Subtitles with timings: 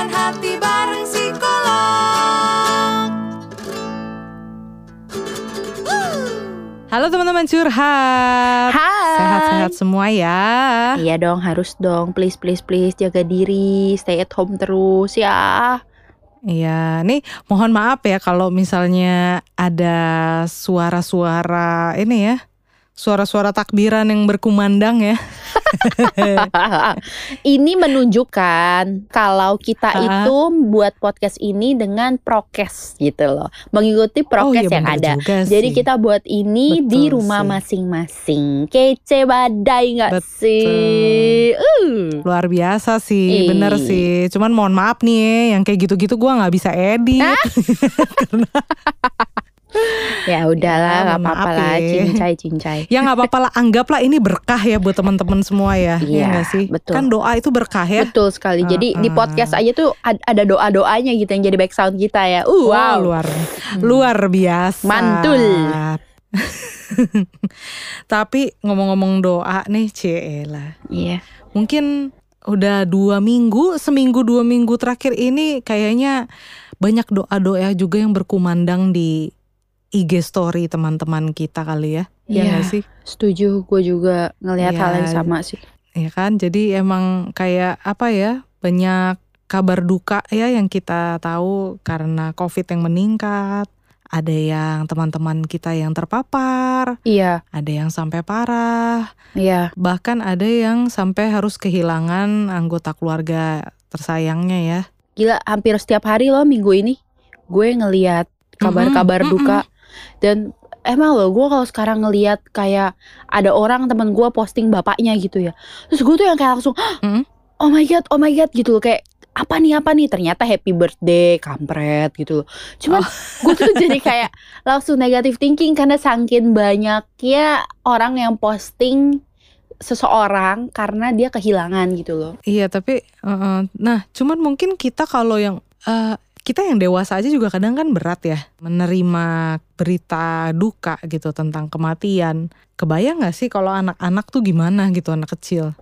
[0.00, 1.68] Obrolan hati bareng psikolog
[6.88, 8.72] Halo teman-teman curhat.
[8.72, 9.12] Hai.
[9.20, 10.40] Sehat-sehat semua ya.
[10.96, 12.16] Iya dong, harus dong.
[12.16, 15.84] Please, please, please jaga diri, stay at home terus ya.
[16.48, 17.20] Iya, nih
[17.52, 20.00] mohon maaf ya kalau misalnya ada
[20.48, 22.40] suara-suara ini ya.
[23.00, 25.16] Suara-suara takbiran yang berkumandang ya.
[27.48, 30.04] ini menunjukkan kalau kita Ah.
[30.04, 35.12] itu buat podcast ini dengan prokes gitu loh, mengikuti prokes iya yang ada.
[35.48, 35.74] Jadi sih.
[35.74, 37.48] kita buat ini di Betul rumah sih.
[37.48, 38.44] masing-masing.
[38.68, 41.56] Kece badai nggak sih?
[41.56, 42.20] Uh.
[42.20, 43.48] luar biasa sih, Ih.
[43.48, 44.28] bener sih.
[44.28, 47.24] Cuman mohon maaf nih, yang kayak gitu-gitu gua nggak bisa edit.
[50.26, 51.90] Ya udahlah, Ya, nggak mohon apa-apa lah, ya.
[52.04, 52.78] cincai cincai.
[52.86, 55.96] Ya nggak apa-apa lah, anggaplah ini berkah ya buat teman-teman semua ya.
[55.96, 56.64] Iya, nggak sih?
[56.66, 56.92] betul.
[56.92, 58.02] Kan doa itu berkah ya.
[58.04, 58.62] Betul sekali.
[58.62, 59.16] Jadi di Uh-uh.
[59.16, 62.42] podcast aja tuh ad- ada doa-doanya gitu yang jadi background kita ya.
[62.44, 62.96] Uh, Wow, wow.
[63.00, 63.26] luar
[63.80, 64.84] luar biasa.
[64.84, 65.42] Mantul.
[68.06, 70.76] Tapi ngomong-ngomong doa nih, Ciela.
[70.86, 71.22] Iya.
[71.52, 76.26] Mungkin udah dua minggu, seminggu dua minggu terakhir ini kayaknya
[76.80, 79.28] banyak doa-doa juga yang berkumandang di
[79.90, 82.04] IG story teman-teman kita kali ya.
[82.30, 82.82] Iya nggak sih?
[83.02, 84.80] Setuju, gue juga ngelihat Iya.
[84.80, 85.58] hal yang sama sih.
[85.98, 86.38] Ya kan?
[86.38, 88.46] Jadi emang kayak apa ya?
[88.62, 89.18] Banyak
[89.50, 93.66] kabar duka ya yang kita tahu karena Covid yang meningkat.
[94.10, 99.70] Ada yang teman-teman kita yang terpapar, Iya, ada yang sampai parah, iya.
[99.78, 104.80] bahkan ada yang sampai harus kehilangan anggota keluarga tersayangnya ya.
[105.14, 106.98] Gila, hampir setiap hari loh minggu ini
[107.46, 108.26] gue ngelihat
[108.58, 109.62] kabar-kabar duka
[110.18, 110.52] dan
[110.84, 112.96] emang loh gue kalau sekarang ngelihat kayak
[113.28, 115.52] ada orang teman gue posting bapaknya gitu ya.
[115.92, 117.22] Terus gue tuh yang kayak langsung, "Hah, Mm.
[117.60, 120.74] oh my god, oh my god gitu loh kayak apa nih apa nih ternyata happy
[120.74, 122.46] birthday kampret gitu loh.
[122.82, 123.00] Cuman
[123.44, 124.30] gue tuh jadi kayak
[124.66, 129.22] langsung negatif thinking karena saking banyaknya orang yang posting
[129.80, 132.32] seseorang karena dia kehilangan gitu loh.
[132.44, 133.70] Iya tapi, uh-uh.
[133.80, 138.20] nah cuman mungkin kita kalau yang uh, kita yang dewasa aja juga kadang kan berat
[138.24, 142.52] ya menerima berita duka gitu tentang kematian.
[142.76, 145.72] Kebayang nggak sih kalau anak-anak tuh gimana gitu anak kecil?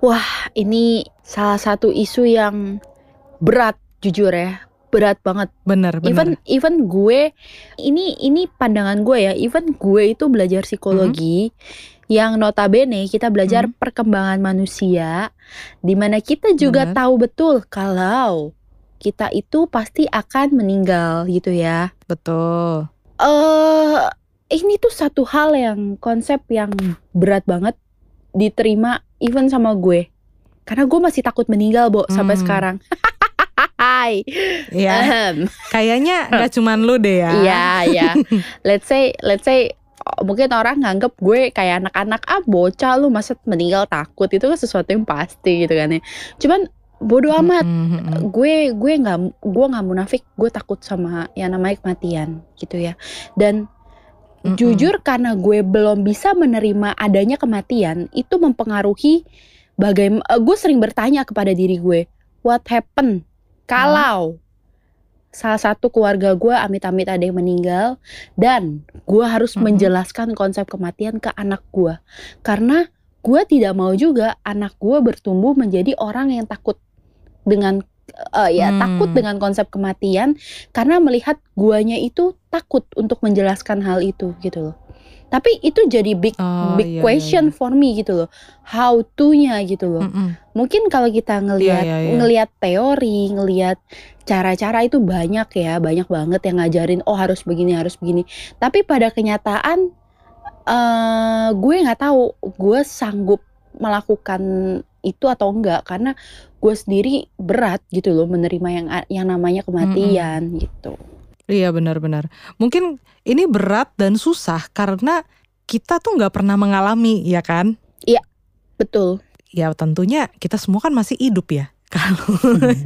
[0.54, 2.78] Ini salah satu isu yang
[3.42, 4.62] berat jujur ya,
[4.94, 5.50] berat banget.
[5.66, 6.14] Bener bener.
[6.14, 7.34] Even even gue
[7.82, 11.50] ini ini pandangan gue ya, even gue itu belajar psikologi
[12.08, 15.28] yang notabene kita belajar perkembangan manusia
[15.84, 16.96] di mana kita juga Benar.
[16.96, 18.56] tahu betul kalau
[18.98, 21.94] kita itu pasti akan meninggal gitu ya.
[22.10, 22.90] Betul.
[23.18, 24.06] Eh
[24.50, 26.72] ini tuh satu hal yang konsep yang
[27.12, 27.76] berat banget
[28.32, 30.08] diterima even sama gue.
[30.62, 32.42] Karena gue masih takut meninggal, Bo, sampai Hmm.
[32.44, 32.76] sekarang.
[33.78, 34.22] Hai.
[34.70, 35.46] Ya Ahem.
[35.70, 37.30] kayaknya nggak cuman lu deh ya.
[37.32, 38.10] Iya, iya.
[38.66, 39.74] Let's say let's say
[40.18, 44.90] mungkin orang nganggep gue kayak anak-anak ah bocah lu masa meninggal takut itu kan sesuatu
[44.90, 46.00] yang pasti gitu kan ya.
[46.38, 46.66] Cuman
[46.98, 48.20] bodoh amat Mm, mm, mm.
[48.34, 52.98] gue gue nggak gue nggak munafik gue takut sama yang namanya kematian gitu ya
[53.38, 53.70] dan
[54.42, 54.58] Mm-mm.
[54.58, 59.22] jujur karena gue belum bisa menerima adanya kematian itu mempengaruhi
[59.78, 62.10] bagaimana gue sering bertanya kepada diri gue
[62.42, 63.22] what happen
[63.70, 64.38] kalau
[65.30, 68.00] salah satu keluarga gue amit-amit ada yang meninggal
[68.34, 69.70] dan gue harus Mm-mm.
[69.70, 71.94] menjelaskan konsep kematian ke anak gue
[72.42, 72.90] karena
[73.22, 76.80] gue tidak mau juga anak gue bertumbuh menjadi orang yang takut
[77.48, 77.80] dengan
[78.36, 78.80] eh, ya Hmm.
[78.80, 80.36] takut dengan konsep kematian
[80.72, 84.76] karena melihat guanya itu takut untuk menjelaskan hal itu gitu loh.
[85.28, 87.54] Tapi itu jadi big Oh, big iya, iya, question iya.
[87.54, 88.28] for me gitu loh.
[88.64, 90.08] How to-nya gitu loh.
[90.08, 90.40] Mm-mm.
[90.56, 92.12] Mungkin kalau kita ngelihat Iya, iya, iya.
[92.16, 93.76] ngelihat teori, ngelihat
[94.24, 98.24] cara-cara itu banyak ya, banyak banget yang ngajarin oh harus begini, harus begini.
[98.56, 99.92] Tapi pada kenyataan
[100.64, 103.44] eh gue nggak tahu gue sanggup
[103.76, 104.40] melakukan
[105.08, 106.12] itu atau enggak karena
[106.60, 111.00] gue sendiri berat gitu loh menerima yang yang namanya kematian gitu.
[111.48, 112.28] Iya benar-benar.
[112.60, 115.24] Mungkin ini berat dan susah karena
[115.64, 117.80] kita tuh nggak pernah mengalami, ya kan?
[118.78, 119.18] Betul.
[119.50, 121.72] Ya tentunya kita semua kan masih hidup ya.
[121.88, 122.36] Kalau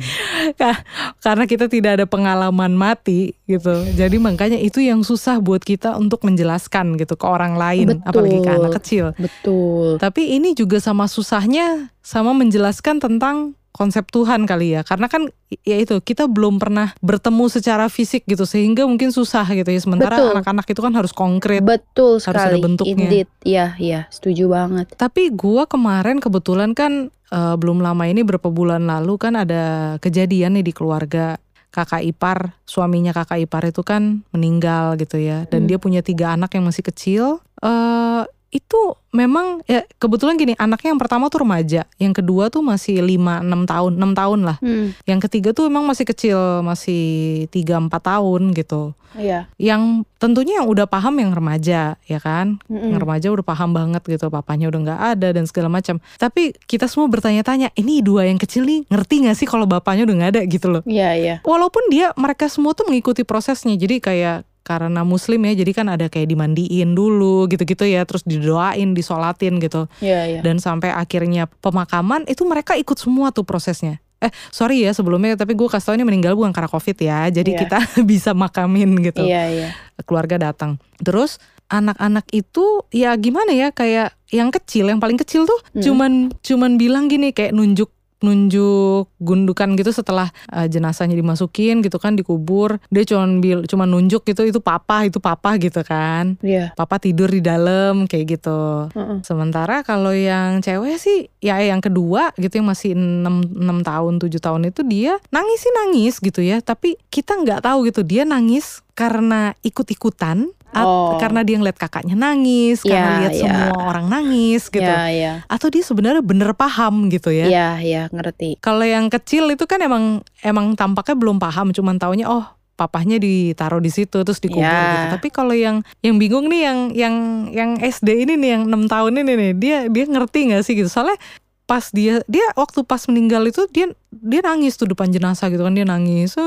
[0.61, 0.83] Ka-
[1.19, 3.83] karena kita tidak ada pengalaman mati gitu.
[3.93, 8.07] Jadi makanya itu yang susah buat kita untuk menjelaskan gitu ke orang lain, Betul.
[8.07, 9.05] apalagi ke anak kecil.
[9.19, 9.99] Betul.
[9.99, 13.37] Tapi ini juga sama susahnya sama menjelaskan tentang
[13.73, 14.85] konsep Tuhan kali ya.
[14.85, 15.33] Karena kan
[15.65, 19.81] ya itu kita belum pernah bertemu secara fisik gitu sehingga mungkin susah gitu ya.
[19.81, 20.31] Sementara Betul.
[20.37, 21.65] anak-anak itu kan harus konkret.
[21.65, 22.61] Betul Harus ada sekali.
[22.63, 22.95] bentuknya.
[23.09, 23.29] Indeed.
[23.43, 24.93] Iya, iya, setuju banget.
[24.95, 30.61] Tapi gua kemarin kebetulan kan eh, belum lama ini berapa bulan lalu kan ada kejadian
[30.61, 31.41] nih di keluarga
[31.73, 35.69] kakak ipar suaminya kakak ipar itu kan meninggal gitu ya dan Hmm.
[35.73, 37.25] dia punya tiga anak yang masih kecil
[37.65, 38.81] eh itu
[39.17, 43.73] memang ya kebetulan gini anaknya yang pertama tuh remaja yang kedua tuh masih 5 6
[43.73, 44.57] tahun 6 tahun lah.
[44.61, 47.03] Hmm, yang ketiga tuh emang masih kecil masih
[47.49, 48.93] 3 4 tahun gitu.
[49.13, 49.45] Iya.
[49.61, 52.57] yang tentunya yang udah paham yang remaja ya kan?
[52.65, 52.97] Mm-mm.
[52.97, 56.01] yang remaja udah paham banget gitu papanya udah nggak ada dan segala macam.
[56.17, 60.17] Tapi kita semua bertanya-tanya ini dua yang kecil nih ngerti nggak sih kalau bapaknya udah
[60.17, 60.43] nggak ada?
[60.49, 60.83] gitu loh.
[60.89, 61.37] Iya, iya.
[61.45, 63.77] walaupun dia mereka semua tuh mengikuti prosesnya.
[63.77, 68.95] Jadi kayak karena muslim ya jadi kan ada kayak dimandiin dulu gitu-gitu ya terus didoain
[68.95, 70.41] disolatin gitu Iya, iya.
[70.41, 75.53] dan sampai akhirnya pemakaman itu mereka ikut semua tuh prosesnya eh sorry ya sebelumnya tapi
[75.53, 77.61] gue kasih tau ini meninggal bukan karena covid ya jadi Iya.
[77.61, 79.69] kita bisa makamin gitu Iya, iya.
[80.07, 80.79] keluarga datang.
[80.97, 85.83] Terus anak-anak itu ya gimana ya kayak yang kecil, yang paling kecil tuh Hmm.
[85.83, 87.91] cuman cuman bilang gini kayak nunjuk
[88.23, 94.23] nunjuk gundukan gitu setelah uh, jenazahnya dimasukin gitu kan dikubur dia cuman bil cuman nunjuk
[94.25, 96.73] gitu itu papa itu papa gitu kan Iya.
[96.75, 99.19] papa tidur di dalam kayak gitu Heeh.
[99.23, 104.31] Sementara kalau yang cewek sih ya yang kedua gitu yang masih 6, 6 tahun 7
[104.39, 108.81] tahun itu dia nangis sih nangis gitu ya Tapi kita nggak tahu gitu dia nangis
[108.93, 111.15] karena ikut-ikutan at- Oh.
[111.15, 113.41] Karena dia ngeliat kakaknya nangis Karena Ya, lihat ya.
[113.43, 115.33] semua orang nangis gitu Iya, iya.
[115.47, 118.57] Atau dia sebenarnya bener paham gitu ya Iya, iya, ngerti.
[118.59, 120.05] Kalau yang kecil itu kan emang
[120.41, 122.43] emang tampaknya belum paham Cuman taunya oh
[122.73, 124.81] papahnya ditaruh di situ terus dikubur Ya.
[125.07, 125.07] gitu.
[125.15, 127.15] Tapi kalau yang yang bingung nih yang yang
[127.49, 130.89] yang SD ini nih yang enam tahun ini nih dia dia ngerti nggak sih gitu.
[130.89, 131.21] Soalnya
[131.63, 135.73] pas dia dia waktu pas meninggal itu dia dia nangis tuh depan jenazah gitu kan
[135.73, 136.45] dia nangis eh,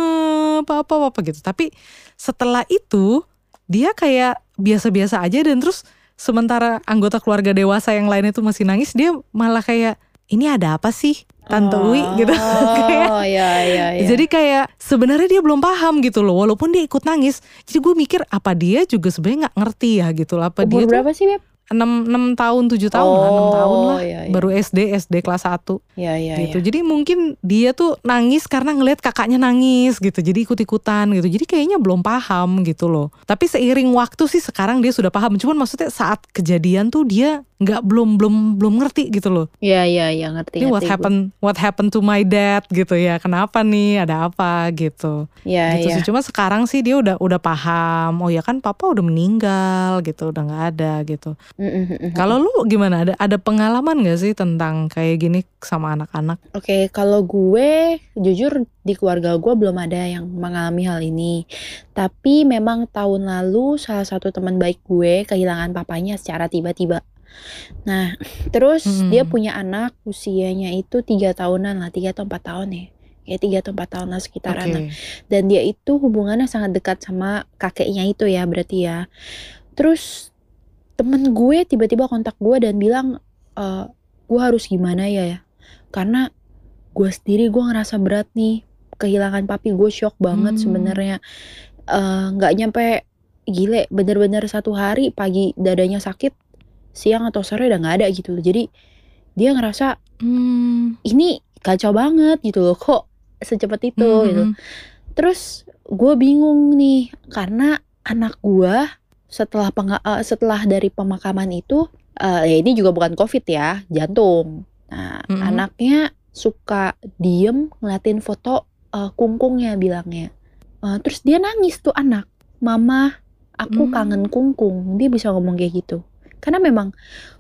[0.60, 1.39] apa apa apa gitu.
[1.39, 1.69] Tapi
[2.16, 3.22] setelah itu
[3.65, 5.83] dia kayak biasa-biasa aja dan terus
[6.15, 10.00] sementara anggota keluarga dewasa yang lain itu masih nangis dia malah kayak
[10.31, 12.33] ini ada apa sih tante Uwi gitu
[12.79, 14.07] kayak Oh, iya, iya, iya.
[14.12, 17.39] jadi kayak sebenarnya dia belum paham gitu loh, walaupun dia ikut nangis.
[17.63, 20.51] Jadi gue mikir apa dia juga sebenarnya nggak ngerti ya gitu lah.
[20.51, 21.41] Apa umur dia tuh berapa sih, Beb?
[21.65, 24.00] 6, 6 tahun, 7 tahun lah, 6 tahun Oh, lah.
[24.00, 24.31] iya, iya.
[24.31, 26.62] Baru SD, SD kelas 1 Iya, iya, gitu.
[26.62, 26.65] iya.
[26.67, 30.21] Jadi mungkin dia tuh nangis karena ngelihat kakaknya nangis gitu.
[30.21, 31.25] Jadi ikut-ikutan gitu.
[31.25, 33.09] Jadi kayaknya belum paham gitu loh.
[33.23, 35.35] Tapi seiring waktu sih sekarang dia sudah paham.
[35.35, 39.47] Cuman maksudnya saat kejadian tuh dia nggak belum belum belum ngerti gitu loh.
[39.57, 40.59] Iya, iya, iya, ngerti.
[40.59, 40.91] Ini what ngerti gue.
[40.91, 43.17] happened what happened to my dad gitu ya.
[43.17, 44.03] Kenapa nih?
[44.03, 45.95] Ada apa gitu Iya, gitu iya.
[45.97, 50.29] sih cuma sekarang sih dia udah udah paham oh ya kan papa udah meninggal gitu
[50.29, 51.33] udah nggak ada gitu.
[52.12, 57.24] Kalau lu gimana ada ada pengalaman gak sih tentang kayak gini sama anak-anak Oke, kalau
[57.24, 61.48] gue jujur di keluarga gue belum ada yang mengalami hal ini.
[61.96, 67.02] Tapi memang tahun lalu salah satu teman baik gue kehilangan papanya secara tiba-tiba.
[67.88, 68.13] Nah,
[68.54, 69.12] terus Mm-mm.
[69.12, 72.86] dia punya anak usianya itu tiga tahunan lah, tiga atau empat tahun ya.
[73.25, 74.84] Kayak tiga atau empat tahun lah sekitaran lah.
[75.31, 79.10] Dan dia itu hubungannya sangat dekat sama kakeknya itu ya berarti ya.
[79.74, 80.35] Terus
[80.95, 83.19] temen gue tiba-tiba kontak gue dan bilang,
[83.56, 83.86] "Eh,
[84.25, 85.39] gue harus gimana ya ya?
[85.92, 86.31] Karena
[86.95, 88.63] gue sendiri gue ngerasa berat nih
[88.95, 90.63] kehilangan papi gue shock banget Hmm.
[90.63, 91.18] sebenarnya
[91.86, 93.06] Eh, nggak nyampe
[93.45, 96.33] gile bener-bener satu hari pagi dadanya sakit
[96.98, 98.65] siang atau sore udah nggak ada gitu loh jadi
[99.38, 103.05] dia ngerasa Hmm, ini kacau banget gitu loh kok
[103.38, 104.53] secepat itu hmm, gitu hmm.
[105.13, 108.75] Terus gue bingung nih karena anak gue
[109.27, 114.63] setelah penga- eh, setelah dari pemakaman itu eh, ya ini juga bukan covid ya jantung.
[114.88, 115.41] Nah Mm-mm.
[115.41, 115.98] anaknya
[116.32, 120.32] suka diem ngeliatin foto eh, kungkungnya bilangnya.
[120.79, 122.29] Eh, terus dia nangis tuh anak,
[122.60, 123.20] mama
[123.55, 123.94] aku Hmm.
[123.94, 124.96] kangen kungkung.
[124.96, 126.03] Dia bisa ngomong kayak gitu.
[126.39, 126.94] Karena memang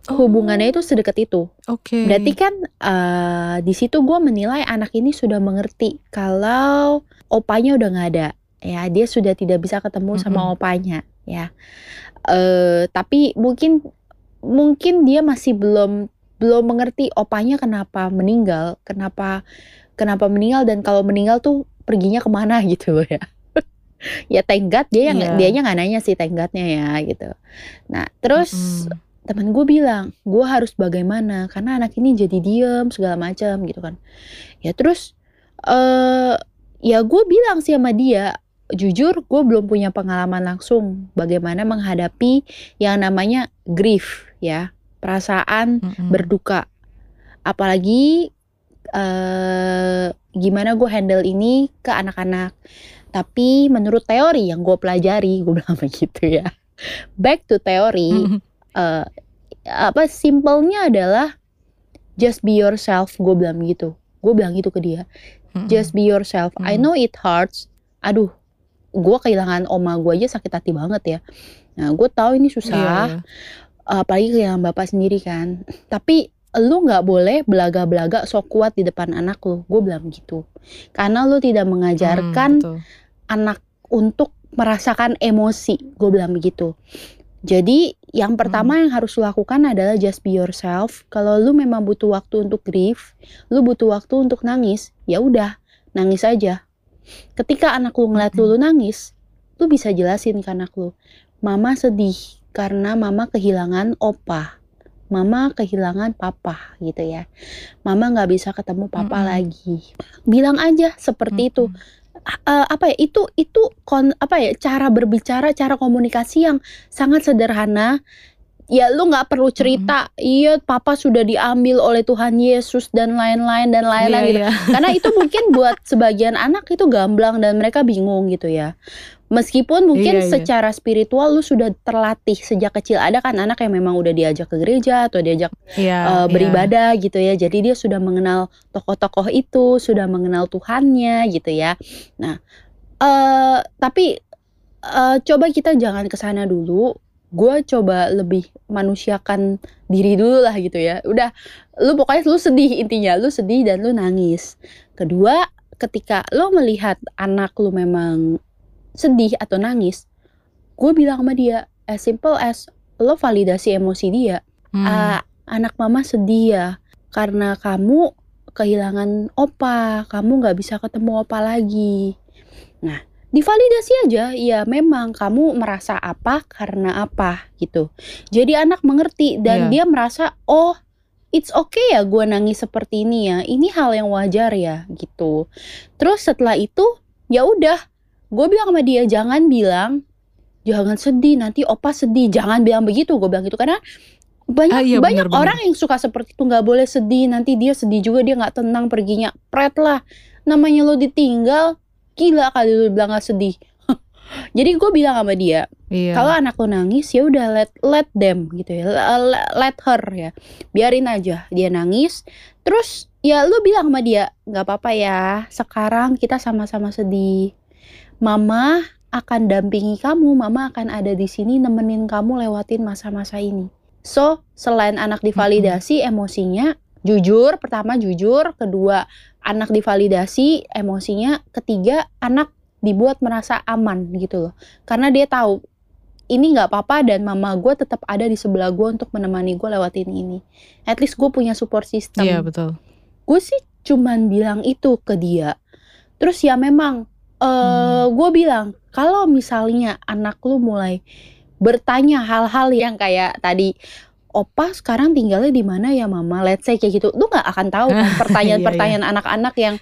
[0.09, 1.45] hubungannya itu sedekat itu.
[1.65, 7.87] oke Berarti kan eh, di situ gue menilai anak ini sudah mengerti kalau opanya udah
[7.89, 8.27] nggak ada,
[8.65, 10.55] ya dia sudah tidak bisa ketemu sama Mm-mm.
[10.57, 11.53] opanya, ya.
[12.25, 13.85] Eh tapi mungkin
[14.41, 16.09] mungkin dia masih belum
[16.41, 19.45] belum mengerti opanya kenapa meninggal, kenapa
[19.95, 23.21] kenapa meninggal dan kalau meninggal tuh perginya ke mana gitu loh ya.
[24.29, 25.33] ya tenggat dia yang Iya.
[25.39, 27.29] dianya nggak nanya sih tenggatnya ya gitu.
[27.89, 29.01] Nah terus Mm-mm.
[29.25, 33.97] temen gue bilang gue harus bagaimana karena anak ini jadi diem segala macam gitu kan
[34.61, 35.17] ya terus
[35.65, 36.37] eh
[36.85, 38.37] ya gue bilang sih sama dia
[38.71, 42.41] jujur gue belum punya pengalaman langsung bagaimana menghadapi
[42.77, 46.09] yang namanya grief ya perasaan Mm-mm.
[46.09, 46.65] berduka
[47.41, 48.33] apalagi
[48.89, 52.57] eh gimana gue handle ini ke anak-anak
[53.09, 56.47] tapi menurut teori yang gue pelajari gue bilang begitu ya
[57.15, 58.39] back to teori Mm-mm.
[58.73, 59.05] eh,
[59.65, 61.37] apa simpelnya adalah
[62.15, 65.01] just be yourself gue bilang gitu gue bilang gitu ke dia
[65.53, 65.69] Mm-mm.
[65.69, 66.81] just be yourself I Hmm.
[66.81, 67.69] know it hurts
[68.01, 68.33] aduh
[68.95, 71.19] gue kehilangan oma gue aja sakit hati banget ya.
[71.75, 73.19] Nah gue tahu ini Iya, susah iya.
[73.85, 75.61] apalagi kehilangan bapak sendiri kan.
[75.91, 79.67] Tapi lu nggak boleh belaga-belaga sok kuat di depan anak lu.
[79.67, 80.47] Gue bilang gitu.
[80.89, 82.77] Karena lu tidak Hmm, mengajarkan betul.
[83.27, 85.99] anak untuk merasakan emosi.
[85.99, 86.73] Gue bilang begitu.
[87.45, 91.03] Jadi yang pertama yang harus lu lakukan adalah just be yourself.
[91.11, 93.13] Kalau lu memang butuh waktu untuk grief
[93.51, 95.59] lu butuh waktu untuk nangis ya udah
[95.91, 96.63] nangis aja
[97.37, 99.13] ketika anak lu ngeliat lu, lu nangis
[99.55, 100.91] lu bisa jelasin ke anak lu
[101.43, 102.17] mama sedih
[102.55, 104.63] karena mama kehilangan opa.
[105.05, 107.29] Mama kehilangan papa gitu ya.
[107.85, 109.29] Mama nggak bisa ketemu papa Mm-mm.
[109.29, 109.77] lagi.
[110.25, 111.69] Bilang aja seperti itu.
[111.69, 112.41] Mm-mm.
[112.49, 116.57] eh, apa ya itu itu kon apa ya cara berbicara cara komunikasi yang
[116.89, 118.01] sangat sederhana
[118.65, 123.85] ya lu nggak perlu cerita iya papa sudah diambil oleh Tuhan Yesus dan lain-lain dan
[123.85, 124.51] lain-lain Iya, gitu iya.
[124.73, 128.73] karena itu mungkin buat sebagian anak itu gamblang dan mereka bingung gitu ya
[129.25, 130.31] meskipun mungkin Iya, iya.
[130.37, 134.61] secara spiritual lu sudah terlatih sejak kecil ada kan anak yang memang udah diajak ke
[134.61, 136.25] gereja atau diajak Iya, eh, iya.
[136.29, 137.33] beribadah gitu ya.
[137.33, 141.73] Jadi dia sudah mengenal tokoh-tokoh itu, sudah mengenal Tuhannya gitu ya.
[142.21, 142.37] Nah,
[143.01, 144.21] eh tapi
[144.85, 146.93] eh, coba kita jangan ke sana dulu.
[147.35, 149.59] Gue coba lebih manusiakan
[149.91, 151.03] diri dulu lah gitu ya.
[151.03, 151.35] Udah,
[151.83, 154.55] lu pokoknya lu sedih intinya, lu sedih dan lu nangis.
[154.95, 155.43] Kedua,
[155.75, 158.39] ketika lo melihat anak lu memang
[158.95, 160.07] sedih atau nangis,
[160.79, 164.39] gue bilang sama dia, as simple as lo validasi emosi dia.
[164.71, 164.87] Hmm.
[164.87, 166.67] Ah, anak mama sedih ya
[167.11, 168.11] karena kamu
[168.55, 172.15] kehilangan opa, kamu nggak bisa ketemu opa lagi.
[172.79, 173.03] Nah,
[173.35, 177.91] divalidasi aja, ya memang kamu merasa apa karena apa gitu.
[178.31, 179.71] Jadi anak mengerti dan Iya.
[179.71, 180.79] dia merasa oh
[181.29, 185.51] it's okay ya gue nangis seperti ini ya, ini hal yang wajar ya gitu.
[185.99, 186.83] Terus setelah itu
[187.27, 187.75] ya udah,
[188.31, 190.07] gue bilang sama dia jangan bilang
[190.63, 191.35] jangan sedih.
[191.35, 193.59] Nanti opa sedih, jangan bilang begitu, gue bilang gitu.
[193.59, 193.77] Karena
[194.45, 195.41] banyak Ah, iya, banyak benar-benar.
[195.43, 196.41] orang yang suka seperti itu.
[196.41, 197.27] Nggak boleh sedih.
[197.27, 200.01] Nanti dia sedih juga dia nggak tenang perginya pret lah.
[200.45, 201.77] Namanya lo ditinggal
[202.15, 203.55] gila kali lo bilang nggak sedih.
[204.57, 206.17] Jadi gue bilang sama dia Iya.
[206.17, 208.85] kalau anak lo nangis ya udah let let them gitu ya.
[209.21, 210.29] Let, let her ya.
[210.73, 212.25] Biarin aja dia nangis.
[212.65, 215.19] Terus ya lu bilang sama dia nggak apa-apa ya
[215.53, 217.53] sekarang kita sama-sama sedih.
[218.17, 218.81] Mama
[219.13, 223.69] akan dampingi kamu mama akan ada di sini nemenin kamu lewatin masa-masa ini.
[224.01, 226.75] So selain anak divalidasi emosinya
[227.05, 229.05] jujur pertama jujur kedua
[229.45, 232.49] anak divalidasi emosinya ketiga anak
[232.81, 234.53] dibuat merasa aman gitu loh
[234.89, 235.61] karena dia tahu
[236.25, 240.09] ini nggak apa-apa dan mama gue tetap ada di sebelah gue untuk menemani gue lewatin
[240.09, 240.41] ini.
[240.81, 242.25] At least gue punya support system.
[242.25, 242.81] Iya, betul.
[243.29, 245.61] Gue sih cuman bilang itu ke dia.
[246.17, 247.05] Terus ya memang
[247.37, 248.15] eh Hmm.
[248.15, 251.03] gue bilang kalau misalnya anak lu mulai
[251.59, 253.75] bertanya hal-hal yang kayak tadi
[254.35, 256.43] Opa sekarang tinggalnya di mana ya mama?
[256.43, 257.07] Let's say kayak gitu.
[257.15, 259.75] Lu nggak akan tahu kan Iya, pertanyaan-pertanyaan anak-anak yang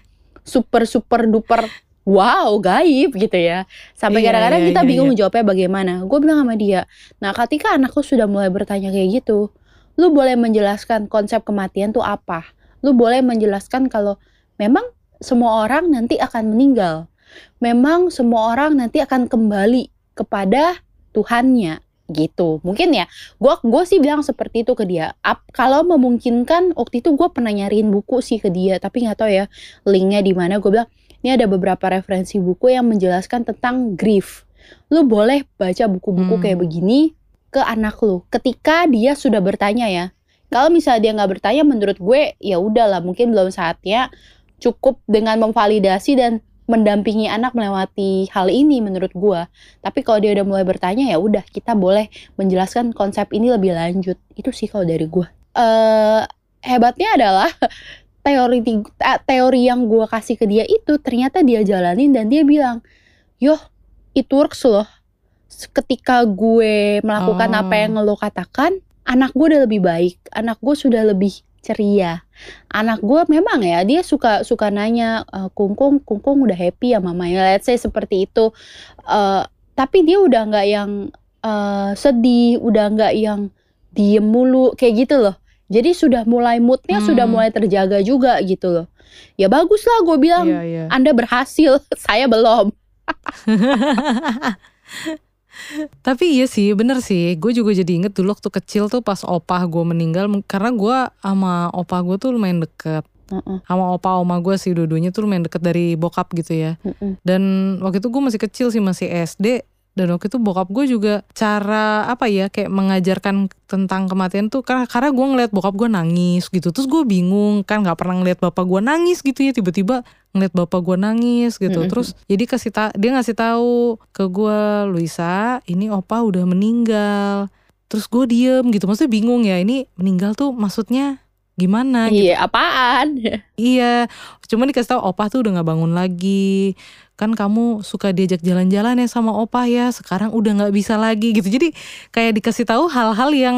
[0.45, 1.65] super super duper
[2.05, 3.65] wow gaib gitu ya.
[3.97, 5.17] Sampai Iya, kadang-kadang iya, kita iya, bingung iya.
[5.25, 5.93] jawabnya bagaimana.
[6.05, 6.85] Gue bilang sama dia,
[7.17, 9.49] nah ketika anak lu sudah mulai bertanya kayak gitu,
[9.97, 12.45] lu boleh menjelaskan konsep kematian tuh apa.
[12.85, 14.21] Lu boleh menjelaskan kalau
[14.61, 14.83] memang
[15.23, 17.09] semua orang nanti akan meninggal.
[17.57, 20.83] Memang semua orang nanti akan kembali kepada
[21.15, 22.59] Tuhannya gitu.
[22.67, 23.05] Mungkin ya
[23.39, 25.15] gue gue sih bilang seperti itu ke dia.
[25.23, 29.31] Ap- kalau memungkinkan waktu itu gue pernah nyariin buku sih ke dia tapi nggak tahu
[29.31, 29.45] ya
[29.87, 30.59] linknya di mana.
[30.59, 30.89] Gue bilang
[31.23, 34.43] ini ada beberapa referensi buku yang menjelaskan tentang grief.
[34.91, 36.43] Lu boleh baca buku-buku Hmm.
[36.43, 37.15] kayak begini
[37.53, 38.23] ke anak lu.
[38.27, 40.05] Ketika dia sudah bertanya ya
[40.53, 44.13] kalau misalnya dia nggak bertanya menurut gue ya udahlah mungkin belum saatnya
[44.61, 49.51] cukup dengan memvalidasi dan mendampingi anak melewati hal ini menurut gua.
[49.83, 52.07] Tapi kalau dia udah mulai bertanya ya udah kita boleh
[52.39, 54.15] menjelaskan konsep ini lebih lanjut.
[54.35, 55.27] Itu sih kalau dari gua.
[55.53, 56.23] Eh
[56.63, 57.51] hebatnya adalah
[58.25, 58.63] teori
[59.27, 62.79] teori yang gua kasih ke dia itu ternyata dia jalanin dan dia bilang,
[63.43, 63.59] "Yoh,
[64.15, 64.87] it works loh."
[65.53, 67.61] Ketika gue melakukan Oh.
[67.61, 72.22] apa yang lo katakan, anak gue udah lebih baik, anak gue sudah lebih ceria.
[72.69, 77.53] Anak gue memang ya dia suka suka nanya "Eh, kungkung kungkung udah happy ya mamanya
[77.53, 78.49] let's say seperti itu.
[79.03, 79.41] Eh,
[79.73, 80.89] tapi dia udah nggak yang
[81.41, 83.49] eh, sedih udah nggak yang
[83.91, 85.35] diem mulu kayak gitu loh.
[85.69, 87.07] Jadi sudah mulai moodnya Hmm.
[87.09, 88.85] sudah mulai terjaga juga gitu loh.
[89.37, 90.83] Ya bagus lah gue bilang Iya, iya.
[90.89, 92.73] anda berhasil saya belum
[96.01, 97.37] Tapi iya sih, bener sih.
[97.37, 100.27] Gue juga jadi inget dulu waktu kecil tuh pas opah gue meninggal.
[100.45, 103.05] Karena gue sama opah gue tuh lumayan deket.
[103.31, 103.63] Mm-mm.
[103.65, 106.71] Sama opa oma gue sih dua-duanya tuh lumayan deket dari bokap gitu ya.
[106.83, 107.17] Mm-mm.
[107.23, 107.41] Dan
[107.79, 109.65] waktu itu gue masih kecil sih, masih SD.
[109.93, 114.89] Dan waktu itu bokap gue juga cara apa ya kayak mengajarkan tentang kematian tuh karena
[114.89, 116.73] karena gue ngeliat bokap gue nangis gitu.
[116.73, 120.01] Terus gue bingung kan nggak pernah ngeliat bapak gue nangis gitu ya tiba-tiba
[120.33, 121.85] ngeliat bapak gue nangis gitu.
[121.85, 124.59] Terus jadi kasih ta dia ngasih tahu ke gue
[124.89, 127.53] Luisa ini opa udah meninggal.
[127.85, 128.89] Terus gue diem gitu.
[128.89, 131.21] Maksudnya bingung ya ini meninggal tuh maksudnya
[131.53, 132.33] gimana gitu.
[132.33, 133.21] Iya, apaan?
[133.53, 134.09] Iya,
[134.49, 136.73] cuma dikasih tahu opah tuh udah nggak bangun lagi.
[137.13, 141.45] Kan kamu suka diajak jalan-jalan ya sama opah ya, sekarang udah nggak bisa lagi gitu.
[141.45, 141.71] Jadi
[142.09, 143.57] kayak dikasih tahu hal-hal yang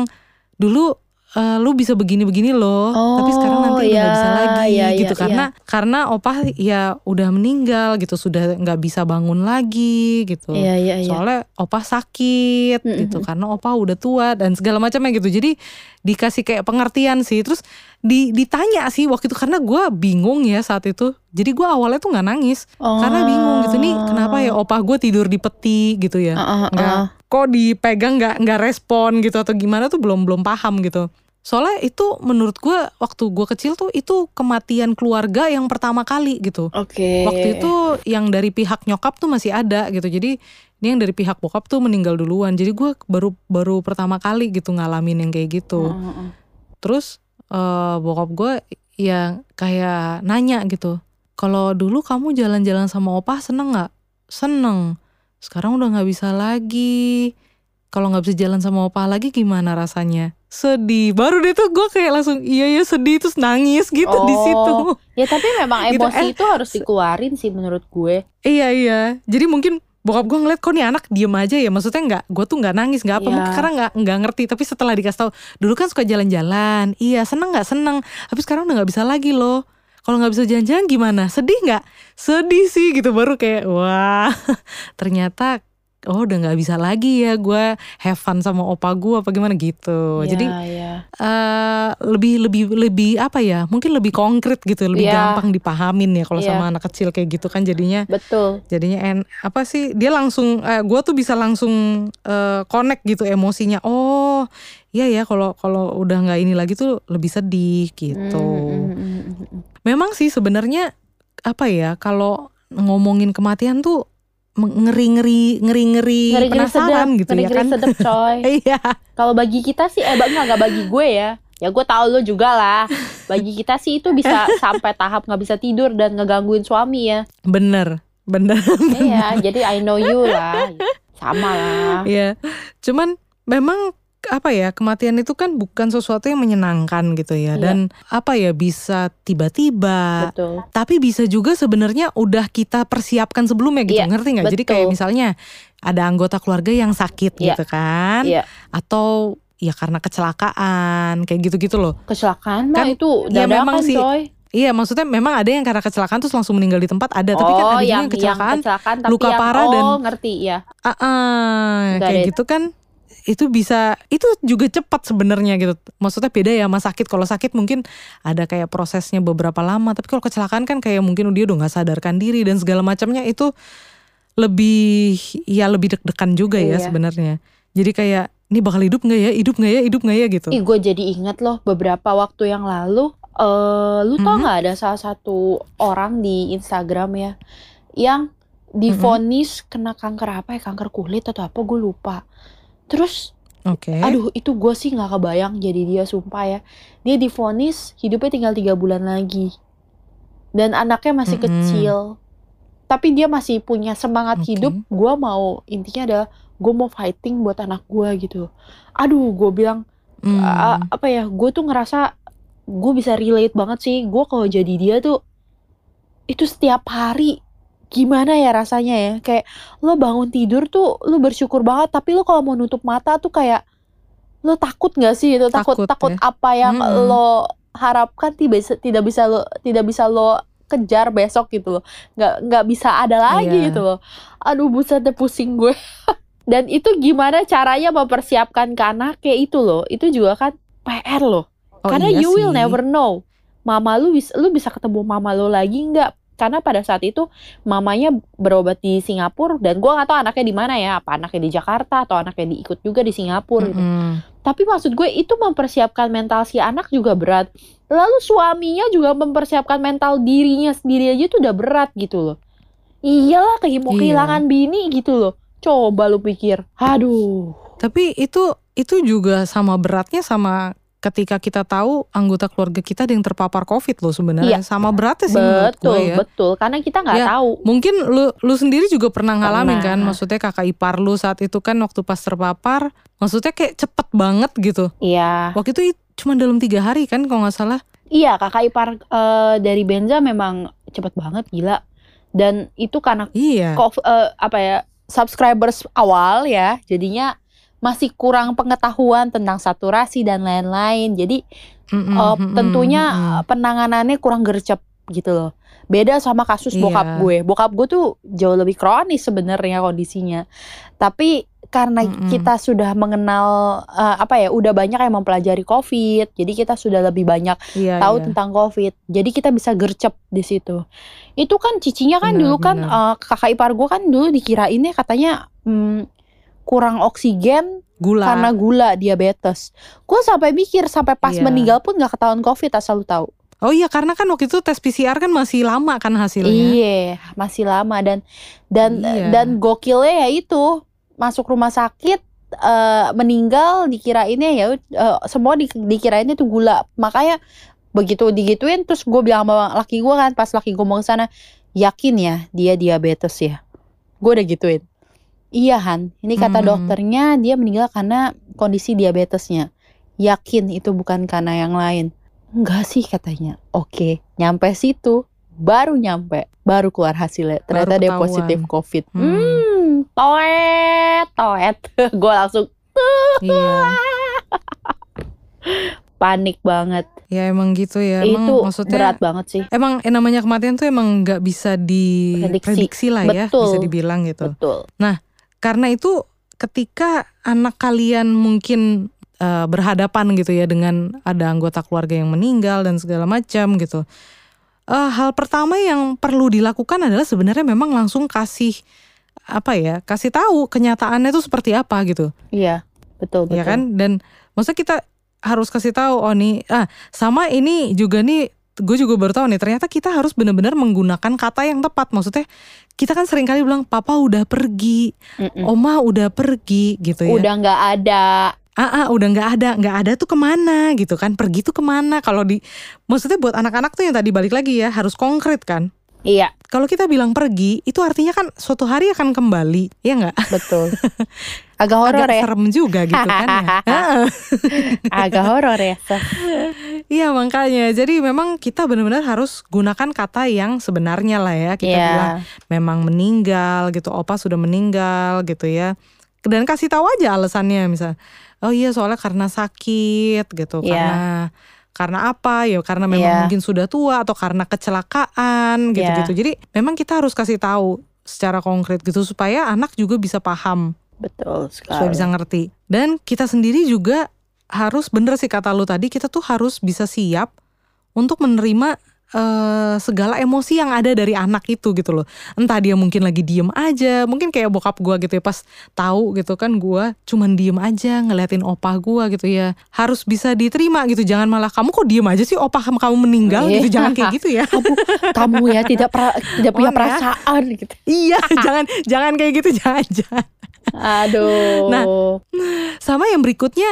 [0.59, 0.99] dulu
[1.35, 4.99] eh, lu bisa begini-begini loh, tapi sekarang nanti udah nggak bisa ya, lagi ya, ya,
[5.03, 5.13] gitu.
[5.15, 5.19] ya.
[5.19, 10.55] Karena karena opah ya udah meninggal gitu, sudah nggak bisa bangun lagi gitu.
[10.55, 11.07] Iya, iya, iya.
[11.07, 12.99] Soalnya opah sakit Mm-mm.
[13.07, 15.27] gitu karena opah udah tua dan segala macamnya gitu.
[15.27, 15.59] Jadi
[16.03, 17.43] dikasih kayak pengertian sih.
[17.43, 17.63] Terus
[18.05, 21.17] di, ditanya sih waktu itu karena gue bingung ya saat itu.
[21.33, 25.25] Jadi gue awalnya tuh nggak nangis karena bingung gitu nih kenapa ya opah gue tidur
[25.25, 26.37] di peti gitu ya.
[26.37, 27.05] Ah, ah, Nggak ah.
[27.25, 31.09] kok dipegang nggak nggak respon gitu atau gimana tuh belum belum paham gitu.
[31.41, 36.69] Soalnya itu menurut gue waktu gue kecil tuh itu kematian keluarga yang pertama kali gitu.
[36.73, 37.25] Oke.
[37.25, 37.73] Waktu itu
[38.05, 40.05] yang dari pihak nyokap tuh masih ada gitu.
[40.05, 40.37] Jadi
[40.81, 42.53] ini yang dari pihak bokap tuh meninggal duluan.
[42.53, 45.89] Jadi gue baru baru pertama kali gitu ngalamin yang kayak gitu.
[45.89, 46.29] Ah, ah.
[46.81, 48.53] Terus eh, bokap gue
[48.95, 49.21] ya
[49.53, 50.97] kayak nanya gitu.
[51.35, 53.91] Kalau dulu kamu jalan-jalan sama opah seneng nggak?
[54.25, 54.95] Seneng.
[55.37, 57.35] Sekarang udah nggak bisa lagi.
[57.91, 60.31] Kalau nggak bisa jalan sama opah lagi gimana rasanya?
[60.47, 61.11] Sedih.
[61.11, 64.43] Baru deh tuh gue kayak langsung iya ya sedih terus nangis gitu di Oh.
[64.43, 64.73] situ.
[65.15, 68.23] Ya tapi memang Gitu, emosi eh, itu harus dikeluarin sih menurut gue.
[68.41, 69.01] Iya iya.
[69.27, 71.73] Jadi mungkin bokap gue ngeliat kok nih anak diem aja ya.
[71.73, 73.29] Maksudnya nggak, gue tuh nggak nangis nggak apa.
[73.33, 74.43] Mungkin karena nggak nggak ngerti.
[74.45, 76.93] Tapi setelah dikasih tahu, dulu kan suka jalan-jalan.
[77.01, 78.05] Iya seneng nggak seneng.
[78.05, 79.65] Tapi sekarang udah nggak bisa lagi loh.
[80.05, 81.23] Kalau nggak bisa jalan-jalan gimana?
[81.33, 81.83] Sedih nggak?
[82.13, 84.29] Sedih sih gitu baru kayak wah
[85.01, 85.65] ternyata
[86.05, 90.21] oh udah nggak bisa lagi ya gue have fun sama opa gue apa gimana gitu.
[90.21, 90.91] Iya, Jadi iya.
[91.15, 93.65] eh lebih lebih lebih apa ya?
[93.65, 95.13] Mungkin lebih konkret gitu, lebih Iya.
[95.33, 96.49] gampang dipahamin ya kalau Iya.
[96.51, 98.61] sama anak kecil kayak gitu kan jadinya betul.
[98.67, 101.73] jadinya en apa sih dia langsung eh, gue tuh bisa langsung
[102.21, 104.47] eh, connect gitu emosinya oh
[104.89, 109.21] iya ya kalau kalau udah nggak ini lagi tuh lebih sedih gitu Mm, mm, mm,
[109.21, 109.61] mm, mm.
[109.83, 110.95] memang sih sebenarnya
[111.41, 114.07] apa ya kalau ngomongin kematian tuh
[114.55, 118.37] ngeri ngeri ngeri ngeri Ngeri-ngeri penasaran gitu ya ngeri-ngeri kan sedep coy.
[118.63, 118.79] iya
[119.11, 121.29] Kalau bagi kita sih, eh enggak nggak bagi gue ya.
[121.55, 122.83] Ya gue tahu lo juga lah.
[123.25, 127.23] Bagi kita sih itu bisa sampai tahap nggak bisa tidur dan ngegangguin suami ya.
[127.43, 128.57] bener bener
[128.95, 130.71] Iya, jadi I know you lah.
[131.15, 131.99] Sama lah.
[132.03, 132.35] Iya,
[132.79, 133.15] cuman
[133.45, 133.95] memang
[134.27, 137.61] apa ya kematian itu kan bukan sesuatu yang menyenangkan gitu ya Iya.
[137.61, 137.77] dan
[138.09, 140.65] apa ya bisa tiba-tiba Betul.
[140.71, 145.27] tapi bisa juga sebenarnya udah kita persiapkan sebelumnya gitu Iya, ngerti nggak jadi kayak misalnya
[145.79, 148.43] ada anggota keluarga yang sakit Iya, gitu kan iya.
[148.71, 154.27] atau ya karena kecelakaan kayak gitu-gitu loh Kecelakaan mah Kan, itu ya memang sih, coy.
[154.51, 157.63] iya maksudnya memang ada yang karena kecelakaan terus langsung meninggal di tempat ada tapi kan
[157.63, 160.33] oh, ada juga yang, yang kecelakaan yang kecelakaan tapi luka yang, parah oh, dan ngerti
[160.43, 160.57] ya.
[160.83, 162.27] Ah, Got kayak it.
[162.33, 162.61] gitu kan
[163.25, 165.73] itu bisa itu juga cepat sebenarnya gitu.
[165.97, 167.05] Maksudnya beda ya sama sakit.
[167.05, 167.81] Kalau sakit mungkin
[168.21, 169.91] ada kayak prosesnya beberapa lama.
[169.91, 173.49] Tapi kalau kecelakaan kan kayak mungkin dia udah nggak sadarkan diri dan segala macamnya itu
[174.35, 175.15] lebih
[175.47, 176.85] ya lebih deg-degan juga ya Iya.
[176.85, 177.33] sebenarnya.
[177.73, 179.31] Jadi kayak ini bakal hidup nggak ya?
[179.33, 179.81] Hidup nggak ya?
[179.81, 180.27] Hidup nggak ya?
[180.29, 180.47] gitu.
[180.53, 183.11] Ih, gue jadi inget loh beberapa waktu yang lalu.
[183.35, 184.47] eh lu tau Mhm.
[184.47, 187.31] nggak ada salah satu orang di Instagram ya
[187.91, 188.31] yang
[188.71, 190.63] divonis kena kanker apa ya?
[190.63, 191.59] Kanker kulit atau apa?
[191.59, 192.23] Gue lupa.
[192.91, 193.13] Terus,
[193.65, 196.59] oke aduh itu gue sih nggak kebayang jadi dia sumpah ya.
[197.05, 199.55] Dia divonis hidupnya tinggal tiga bulan lagi
[200.55, 201.41] dan anaknya masih Mm-mm.
[201.41, 202.17] kecil.
[202.87, 204.45] Tapi dia masih punya semangat Oke.
[204.45, 204.77] hidup.
[204.91, 206.27] Gue mau intinya adalah
[206.61, 208.49] gue mau fighting buat anak gue gitu.
[208.95, 209.79] Aduh, gue bilang
[210.23, 212.17] Hmm, A- apa ya gue tuh ngerasa
[212.67, 215.23] gue bisa relate banget sih gue kalau jadi dia tuh
[216.25, 217.41] itu setiap hari
[217.87, 219.13] gimana ya rasanya ya?
[219.19, 219.45] Kayak
[219.79, 223.63] lo bangun tidur tuh lo bersyukur banget tapi lo kalau mau nutup mata tuh kayak
[224.41, 226.19] lo takut nggak sih itu takut Takut takut ya.
[226.21, 227.09] apa yang Mm-mm.
[227.09, 231.83] lo harapkan tidak bisa tidak bisa lo tidak bisa lo kejar besok gitu loh.
[232.13, 233.69] Nggak nggak bisa ada lagi Iya.
[233.69, 233.97] gitu loh.
[234.39, 235.73] Aduh buset deh pusing gue.
[236.45, 239.17] Dan itu gimana caranya mempersiapkan ke anak?
[239.17, 239.81] Kayak itu loh.
[239.85, 241.49] Itu juga kan PR loh.
[241.81, 242.57] Oh karena iya you will sih.
[242.57, 243.25] never know.
[243.61, 247.27] Mama lu bisa lu bisa ketemu mama lu lagi nggak karena pada saat itu
[247.63, 251.51] mamanya berobat di Singapura dan gua nggak tahu anaknya di mana ya apa anaknya di
[251.51, 253.79] Jakarta atau anaknya diikut juga di Singapura gitu.
[253.79, 254.13] Mm-mm.
[254.45, 257.49] Tapi maksud gue itu mempersiapkan mental si anak juga berat.
[257.89, 262.37] Lalu suaminya juga mempersiapkan mental dirinya sendiri aja itu udah berat gitu loh.
[263.01, 264.05] Iyalah kayak mau Iya.
[264.05, 265.33] kehilangan bini gitu loh.
[265.65, 266.61] Coba lu pikir.
[266.77, 267.57] Aduh.
[267.81, 273.21] Tapi itu itu juga sama beratnya sama ketika kita tahu anggota keluarga kita ada yang
[273.21, 274.65] terpapar COVID loh sebenarnya.
[274.65, 276.15] Sama beratnya sih menurut Betul, gue ya.
[276.17, 276.51] betul.
[276.57, 277.49] Karena kita nggak Ya, tahu.
[277.61, 281.77] Mungkin lu lu sendiri juga pernah ngalamin kan, maksudnya kakak ipar lu saat itu kan
[281.77, 284.85] waktu pas terpapar, maksudnya kayak cepet banget gitu.
[284.97, 285.53] Iya.
[285.53, 285.81] Waktu itu
[286.15, 287.79] cuma dalam tiga hari kan kalau nggak salah.
[288.09, 291.85] Iya, kakak ipar eh, dari Benza memang cepet banget gila.
[292.29, 293.77] Dan itu karena Iya.
[293.77, 297.37] kok eh, apa ya subscribers awal ya jadinya
[297.85, 301.45] masih kurang pengetahuan tentang saturasi dan lain-lain jadi
[301.93, 303.33] Mm-mm, eh, mm-mm, tentunya mm-mm.
[303.37, 304.81] eh, penanganannya kurang gercep
[305.13, 305.51] gitu loh
[305.85, 307.17] beda sama kasus bokap Iya.
[307.21, 310.49] gue bokap gue tuh jauh lebih kronis sebenarnya kondisinya
[310.97, 312.25] tapi karena Mm-mm.
[312.25, 313.45] kita sudah mengenal
[313.85, 318.17] eh, apa ya udah banyak yang mempelajari covid jadi kita sudah lebih banyak Iya, tahu
[318.17, 318.23] iya.
[318.25, 320.81] tentang covid jadi kita bisa gercep di situ
[321.37, 325.53] itu kan cicinya kan Benar, dulu kan eh, kakak ipar gue kan dulu dikirainnya katanya
[325.69, 326.09] hmm,
[326.65, 328.27] kurang oksigen gula.
[328.27, 329.71] karena gula diabetes
[330.03, 331.41] gue sampai mikir sampai pas Iya.
[331.41, 333.29] meninggal pun nggak ketahuan covid asal lu tahu
[333.63, 336.51] Oh iya karena kan waktu itu tes PCR kan masih lama kan hasilnya.
[336.51, 338.19] iya masih lama dan
[338.67, 339.31] dan Iya.
[339.31, 340.83] dan gokilnya ya itu
[341.15, 342.19] masuk rumah sakit
[342.51, 347.39] eh, meninggal dikirainnya ya eh, semua di, dikirainnya itu gula makanya
[347.95, 351.31] begitu digituin terus gue bilang sama laki gue kan pas laki gue mau ke sana
[351.71, 353.63] yakin ya dia diabetes ya
[354.19, 354.83] gue udah gituin
[355.55, 356.67] iya Han ini kata Hmm.
[356.67, 358.19] dokternya dia meninggal karena
[358.53, 359.71] kondisi diabetesnya
[360.15, 362.11] yakin itu bukan karena yang lain
[362.51, 368.23] enggak sih katanya oke nyampe situ baru nyampe baru keluar hasilnya ternyata dia ketahuan.
[368.27, 369.23] positif covid Hmm.
[369.23, 371.77] hmm toet toet
[372.13, 372.65] gue langsung
[373.41, 373.91] Iya.
[376.17, 378.21] panik banget Ya emang gitu ya.
[378.21, 383.09] Emang itu maksudnya berat banget sih emang yang namanya kematian tuh emang nggak bisa diprediksi
[383.09, 383.63] lah ya, Betul.
[383.65, 384.53] bisa dibilang gitu.
[384.53, 384.85] betul
[385.59, 386.23] Karena itu
[386.55, 392.99] ketika anak kalian mungkin eh, berhadapan gitu ya dengan ada anggota keluarga yang meninggal dan
[393.01, 394.07] segala macam gitu.
[394.85, 398.77] Eh, hal pertama yang perlu dilakukan adalah sebenarnya memang langsung kasih
[399.45, 402.33] apa ya, kasih tahu kenyataannya itu seperti apa gitu.
[402.49, 402.81] iya
[403.15, 404.19] betul betul ya kan dan
[404.53, 404.95] maksudnya kita
[405.39, 409.59] harus kasih tahu oh nih ah sama ini juga nih gue juga baru tahu nih
[409.59, 412.11] ternyata kita harus benar-benar menggunakan kata yang tepat.
[412.11, 412.43] Maksudnya
[412.99, 415.63] kita kan sering kali bilang papa udah pergi Mm-mm.
[415.63, 417.35] oma udah pergi gitu ya.
[417.39, 418.23] Udah nggak ada.
[418.75, 421.39] Ah, ah, udah nggak ada nggak ada tuh ke mana gitu kan.
[421.39, 422.19] Pergi tuh ke mana?
[422.19, 422.59] Kalau di
[423.07, 426.49] maksudnya buat anak-anak tuh yang tadi balik lagi ya harus konkret kan iya.
[426.65, 430.35] Kalau kita bilang pergi itu artinya kan suatu hari akan kembali ya nggak?
[430.51, 430.91] Betul.
[431.81, 432.43] Agak horor agak ya.
[432.47, 433.63] serem juga gitu kan ya.
[435.23, 435.95] Agak horor ya.
[437.07, 437.91] Iya makanya.
[437.91, 441.73] Jadi memang kita benar-benar harus gunakan kata yang sebenarnya lah ya.
[441.75, 442.07] Kita Iya.
[442.11, 442.31] bilang
[442.67, 444.11] memang meninggal gitu.
[444.11, 445.95] Opa sudah meninggal gitu ya.
[446.43, 448.13] Dan kasih tahu aja alasannya misal
[448.63, 450.79] oh iya soalnya karena sakit gitu.
[450.81, 450.91] Iya.
[450.91, 451.23] karena
[451.95, 452.67] karena apa?
[452.67, 453.39] Ya karena memang Iya.
[453.47, 456.31] mungkin sudah tua atau karena kecelakaan gitu-gitu.
[456.35, 460.91] Jadi memang kita harus kasih tahu secara konkret gitu supaya anak juga bisa paham.
[461.15, 462.11] Betul supaya sekali.
[462.11, 462.63] bisa ngerti.
[462.85, 464.27] Dan kita sendiri juga
[464.67, 467.53] harus bener sih kata lu tadi kita tuh harus bisa siap
[468.11, 468.99] untuk menerima
[469.33, 472.25] eh, segala emosi yang ada dari anak itu gitu loh.
[472.53, 476.53] Entah dia mungkin lagi diem aja, mungkin kayak bokap gua gitu ya pas tahu gitu
[476.53, 479.73] kan gua cuman diem aja ngeliatin opa gua gitu ya.
[479.89, 481.25] Harus bisa diterima gitu.
[481.25, 483.81] Jangan malah kamu kok diem aja sih opa kamu meninggal Iya.
[483.81, 483.87] gitu.
[483.97, 484.65] Jangan kayak gitu ya.
[485.37, 486.95] kamu kamu ya tidak pra- tidak punya ya.
[486.97, 490.45] perasaan gitu iya, jangan jangan kayak gitu jangan jangan.
[490.91, 492.03] aduh Nah,
[492.99, 493.87] Sama yang berikutnya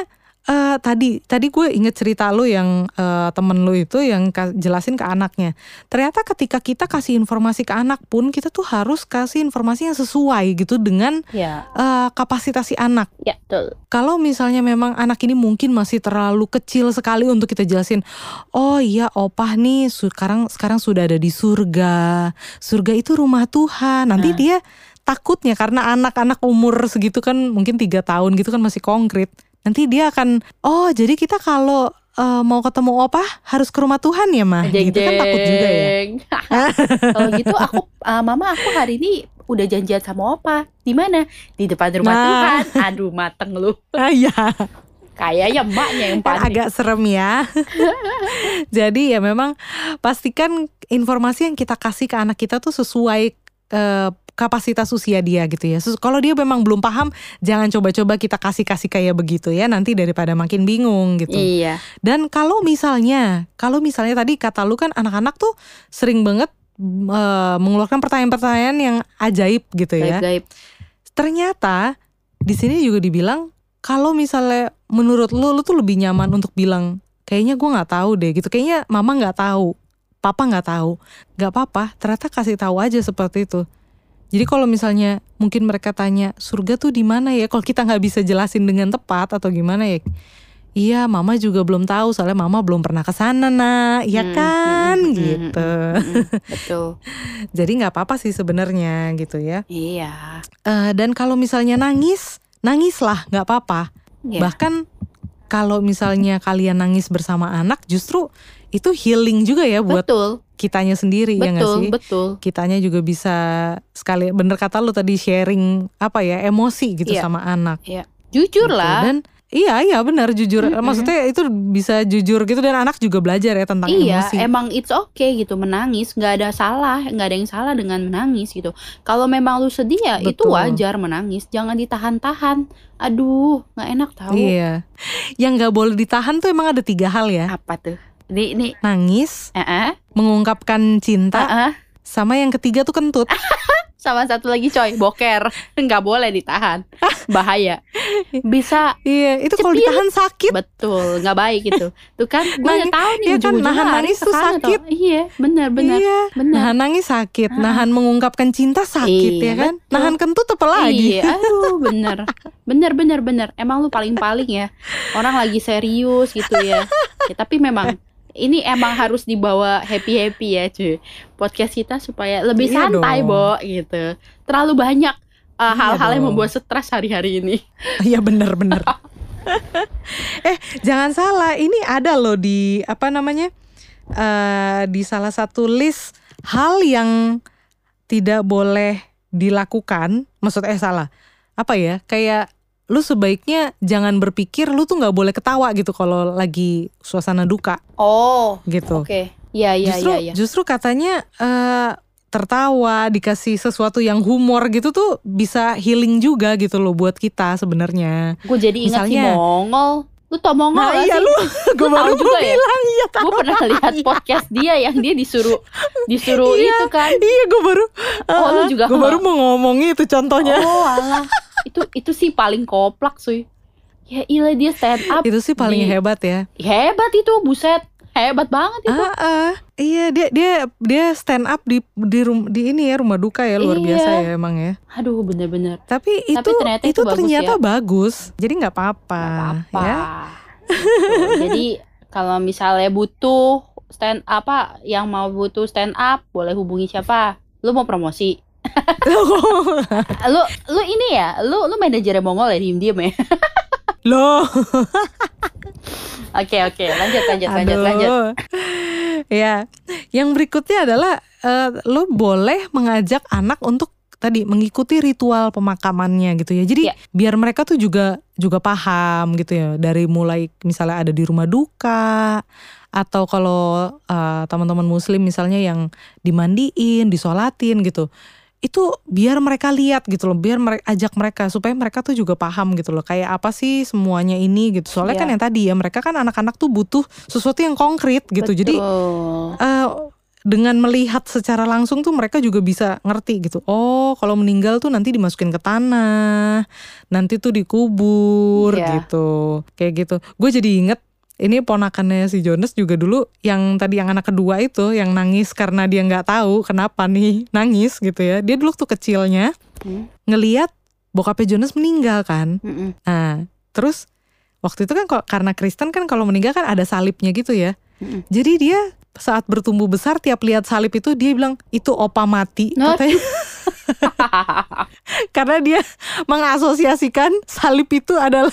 [0.47, 5.05] eh, tadi tadi gue inget cerita lu yang eh, temen lu itu yang jelasin ke
[5.05, 5.55] anaknya.
[5.87, 10.45] Ternyata ketika kita kasih informasi ke anak pun kita tuh harus kasih informasi yang sesuai
[10.59, 13.11] gitu dengan ya eh, kapasitas si anak.
[13.23, 18.01] ya betul Kalau misalnya memang anak ini mungkin masih terlalu kecil sekali untuk kita jelasin,
[18.51, 22.31] oh iya opah nih sekarang sekarang sudah ada di surga.
[22.57, 24.09] Surga itu rumah Tuhan.
[24.09, 24.37] Nanti Nah.
[24.39, 24.57] dia
[25.03, 29.29] takutnya karena anak-anak umur segitu kan mungkin tiga tahun gitu kan masih konkret.
[29.63, 34.27] Nanti dia akan, oh jadi kita kalau eh, mau ketemu opah harus ke rumah Tuhan
[34.29, 34.67] ya mah.
[34.67, 35.87] Jeng, Gitu kan takut juga ya.
[37.15, 40.67] Kalau gitu aku ah, mama aku hari ini udah janjian sama opa.
[40.81, 41.23] Di mana?
[41.55, 42.23] Di depan rumah Nah.
[42.23, 42.63] Tuhan.
[42.91, 43.71] Aduh mateng lu.
[43.95, 44.31] Ah iya.
[45.13, 46.41] Kayaknya emaknya yang panik.
[46.49, 47.45] agak serem ya.
[48.77, 49.53] Jadi ya memang
[49.99, 53.31] pastikan informasi yang kita kasih ke anak kita tuh sesuai
[53.69, 55.77] eh, kapasitas usia dia gitu ya.
[56.01, 59.69] Kalau dia memang belum paham, jangan coba-coba kita kasih-kasih kayak begitu ya.
[59.69, 61.37] Nanti daripada makin bingung gitu.
[61.37, 61.77] Iya.
[62.01, 65.53] Dan kalau misalnya, kalau misalnya tadi kata lu kan anak-anak tuh
[65.93, 66.49] sering banget
[66.81, 70.17] eh, mengeluarkan pertanyaan-pertanyaan yang ajaib gitu ya.
[70.17, 70.43] Gaib-gaib.
[71.13, 71.95] Ternyata
[72.41, 73.53] di sini juga dibilang
[73.85, 78.31] kalau misalnya menurut lu lu tuh lebih nyaman untuk bilang kayaknya gua nggak tahu deh
[78.33, 78.49] gitu.
[78.49, 79.77] Kayaknya mama nggak tahu,
[80.17, 80.97] papa nggak tahu.
[81.37, 83.61] nggak apa-apa, ternyata kasih tahu aja seperti itu.
[84.33, 87.45] Jadi kalau misalnya mungkin mereka tanya surga tuh di mana ya?
[87.45, 90.01] Kalau kita nggak bisa jelasin dengan tepat atau gimana ya?
[90.73, 94.09] Iya, mama juga belum tahu soalnya mama belum pernah ke sana, nak.
[94.09, 95.73] Iya Hmm, kan, hmm, hmm, gitu.
[96.01, 96.23] Mm-mm,
[96.57, 96.85] betul.
[97.53, 99.69] Jadi nggak apa-apa sih sebenarnya gitu ya.
[99.69, 100.41] Iya.
[100.65, 103.93] Eh, dan kalau misalnya nangis, nangislah, nggak apa-apa.
[104.25, 104.49] Iya.
[104.49, 104.73] Bahkan
[105.45, 108.33] kalau misalnya kalian nangis bersama anak, justru
[108.73, 110.41] itu healing juga ya buat betul.
[110.63, 111.89] Kitanya sendiri ya Betul, sih?
[111.91, 112.27] betul.
[112.39, 113.35] Kitanya juga bisa
[113.91, 117.21] sekali bener kata lu tadi sharing apa ya emosi gitu Iya.
[117.21, 117.83] sama anak.
[118.31, 118.71] Jujur gitu.
[118.71, 119.03] lah.
[119.03, 120.65] Dan iya iya benar jujur.
[120.65, 120.81] Mm-mm.
[120.81, 124.35] Maksudnya itu bisa jujur gitu dan anak juga belajar ya tentang Iya, emosi.
[124.39, 128.73] emang it's okay gitu menangis, nggak ada salah, nggak ada yang salah dengan menangis gitu.
[129.03, 130.57] Kalau memang lu sedih ya itu Betul.
[130.57, 132.65] wajar menangis, jangan ditahan-tahan.
[132.97, 134.33] Aduh, nggak enak tahu.
[134.33, 134.87] Iya.
[135.35, 137.51] Yang nggak boleh ditahan tuh emang ada tiga hal ya.
[137.51, 137.97] Apa tuh?
[138.25, 141.71] Ini ini Nangis, eh eh, mengungkapkan cinta, eh, eh.
[142.01, 143.27] sama yang ketiga tuh kentut.
[143.95, 145.47] sama satu lagi coy, boker.
[145.79, 146.83] nggak boleh ditahan.
[147.25, 147.79] Bahaya.
[148.43, 150.51] Bisa iya, itu kalau ditahan sakit.
[150.51, 151.87] betul, nggak baik gitu.
[152.19, 154.79] Tuh kan gue Nangis- tahu nih iya kan, nahan nangis tuh sakit.
[154.91, 156.03] Iya, benar benar.
[156.03, 156.19] Iya.
[156.35, 156.51] Benar.
[156.51, 157.59] Nahan nangis sakit, Ah.
[157.61, 159.73] nahan mengungkapkan cinta sakit Iya, ya kan.
[159.79, 159.91] betul.
[159.95, 161.23] Nahan kentut apa lagi?
[161.23, 162.17] Iya, aduh bener
[162.63, 164.67] Bener bener bener Emang lu paling-paling ya
[165.13, 166.87] Orang lagi serius gitu ya,
[167.23, 167.95] Ya, Tapi memang
[168.33, 170.97] Ini emang harus dibawa happy-happy ya cuy
[171.37, 173.29] Podcast kita supaya lebih Iya santai dong.
[173.29, 174.17] Bo gitu
[174.49, 175.15] Terlalu banyak
[175.61, 177.61] uh, Iya hal-hal yang membuat stres hari-hari ini
[178.09, 178.81] Iya bener-bener.
[180.49, 183.51] eh jangan salah, ini ada loh di apa namanya
[184.13, 186.15] eh di salah satu list
[186.47, 187.39] hal yang
[188.07, 188.99] tidak boleh
[189.31, 190.27] dilakukan.
[190.43, 191.07] Maksud eh salah
[191.55, 191.99] apa ya?
[192.05, 192.51] Kayak
[192.85, 198.59] lu sebaiknya jangan berpikir lu tuh nggak boleh ketawa gitu kalau lagi suasana duka Oh
[198.65, 199.01] gitu.
[199.01, 200.33] oke Iya iya justru iya iya.
[200.33, 201.91] justru katanya eh,
[202.27, 208.41] tertawa dikasih sesuatu yang humor gitu tuh bisa healing juga gitu loh buat kita sebenarnya.
[208.41, 211.21] Gue jadi ingat si misalnya- Mongol Lu tau Mongol Nah gak iya sih?
[211.21, 211.33] lu,
[211.77, 212.57] gue baru juga ya?
[212.57, 213.05] bilang iya.
[213.13, 215.61] Gue pernah lihat podcast dia yang dia disuruh
[216.03, 216.73] Disuruh Iya.
[216.73, 217.85] itu kan Iya gue baru,
[218.25, 220.57] Oh, lu juga gue baru mau ngomong itu contohnya.
[220.57, 221.21] Oh alah
[221.63, 223.47] Itu itu sih paling koplak suy
[224.03, 226.43] Ya ilah dia stand up Itu sih paling di- hebat ya.
[226.53, 229.51] Hebat itu buset Hebat banget itu Ah, ah.
[229.73, 233.57] iya dia dia dia stand up di di rum, di ini ya rumah duka ya
[233.57, 233.85] luar Iya.
[233.87, 234.73] biasa ya emang ya.
[234.91, 237.57] Aduh bener-bener Tapi itu ternyata itu, itu bagus ternyata ya.
[237.57, 238.15] bagus.
[238.35, 239.17] Jadi nggak apa-apa.
[239.17, 239.97] Gak apa-apa Ya.
[240.63, 241.33] Gitu.
[241.39, 241.65] Jadi
[242.07, 247.41] kalau misalnya butuh stand apa yang mau butuh stand up boleh hubungi siapa?
[247.61, 248.42] Lu mau promosi?
[250.33, 253.13] Lu lu ini ya, lu lu manajernya Mongol ya diem-diem ya.
[254.09, 254.43] Loh.
[256.33, 257.85] Oke oke, lanjut lanjut lanjut Aduh.
[257.85, 258.33] lanjut.
[259.29, 259.69] ya,
[260.09, 261.13] yang berikutnya adalah
[261.45, 266.63] eh, lo boleh mengajak anak untuk tadi mengikuti ritual pemakamannya gitu ya.
[266.65, 266.95] Jadi Ya.
[267.13, 272.41] biar mereka tuh juga juga paham gitu ya dari mulai misalnya ada di rumah duka
[272.89, 275.93] atau kalau eh, teman-teman muslim misalnya yang
[276.25, 278.09] dimandiin, disolatin gitu.
[278.63, 282.79] Itu biar mereka lihat gitu loh, biar mereka ajak mereka supaya mereka tuh juga paham
[282.79, 283.03] gitu loh.
[283.03, 284.87] Kayak apa sih semuanya ini gitu.
[284.87, 285.21] Soalnya Ya.
[285.21, 288.55] kan yang tadi ya mereka kan anak-anak tuh butuh sesuatu yang konkret gitu.
[288.55, 289.59] Jadi Betul.
[289.59, 289.87] eh,
[290.43, 293.59] dengan melihat secara langsung tuh mereka juga bisa ngerti gitu.
[293.63, 296.63] Oh, kalau meninggal tuh nanti dimasukin ke tanah,
[297.07, 299.03] nanti tuh dikubur Iya.
[299.03, 299.63] gitu.
[299.75, 300.15] Kayak gitu.
[300.35, 300.99] Gue jadi inget
[301.35, 305.85] ini ponakannya si Jonas juga dulu yang tadi yang anak kedua itu yang nangis karena
[305.85, 308.39] dia nggak tahu kenapa nih nangis gitu ya.
[308.39, 310.07] Dia dulu tuh kecilnya Hmm.
[310.23, 310.71] ngeliat
[311.11, 312.63] bokapnya Jonas meninggal kan.
[312.63, 312.95] Mm-mm.
[313.03, 314.07] Nah, terus
[314.59, 317.75] waktu itu kan kok- karena Kristen kan kalau meninggal kan ada salibnya gitu ya.
[317.99, 318.23] Mm-mm.
[318.31, 318.79] Jadi dia
[319.13, 322.95] saat bertumbuh besar tiap lihat salib itu dia bilang itu opa mati Nah.
[322.95, 323.19] katanya
[325.35, 325.79] karena dia
[326.25, 328.49] mengasosiasikan salib itu adalah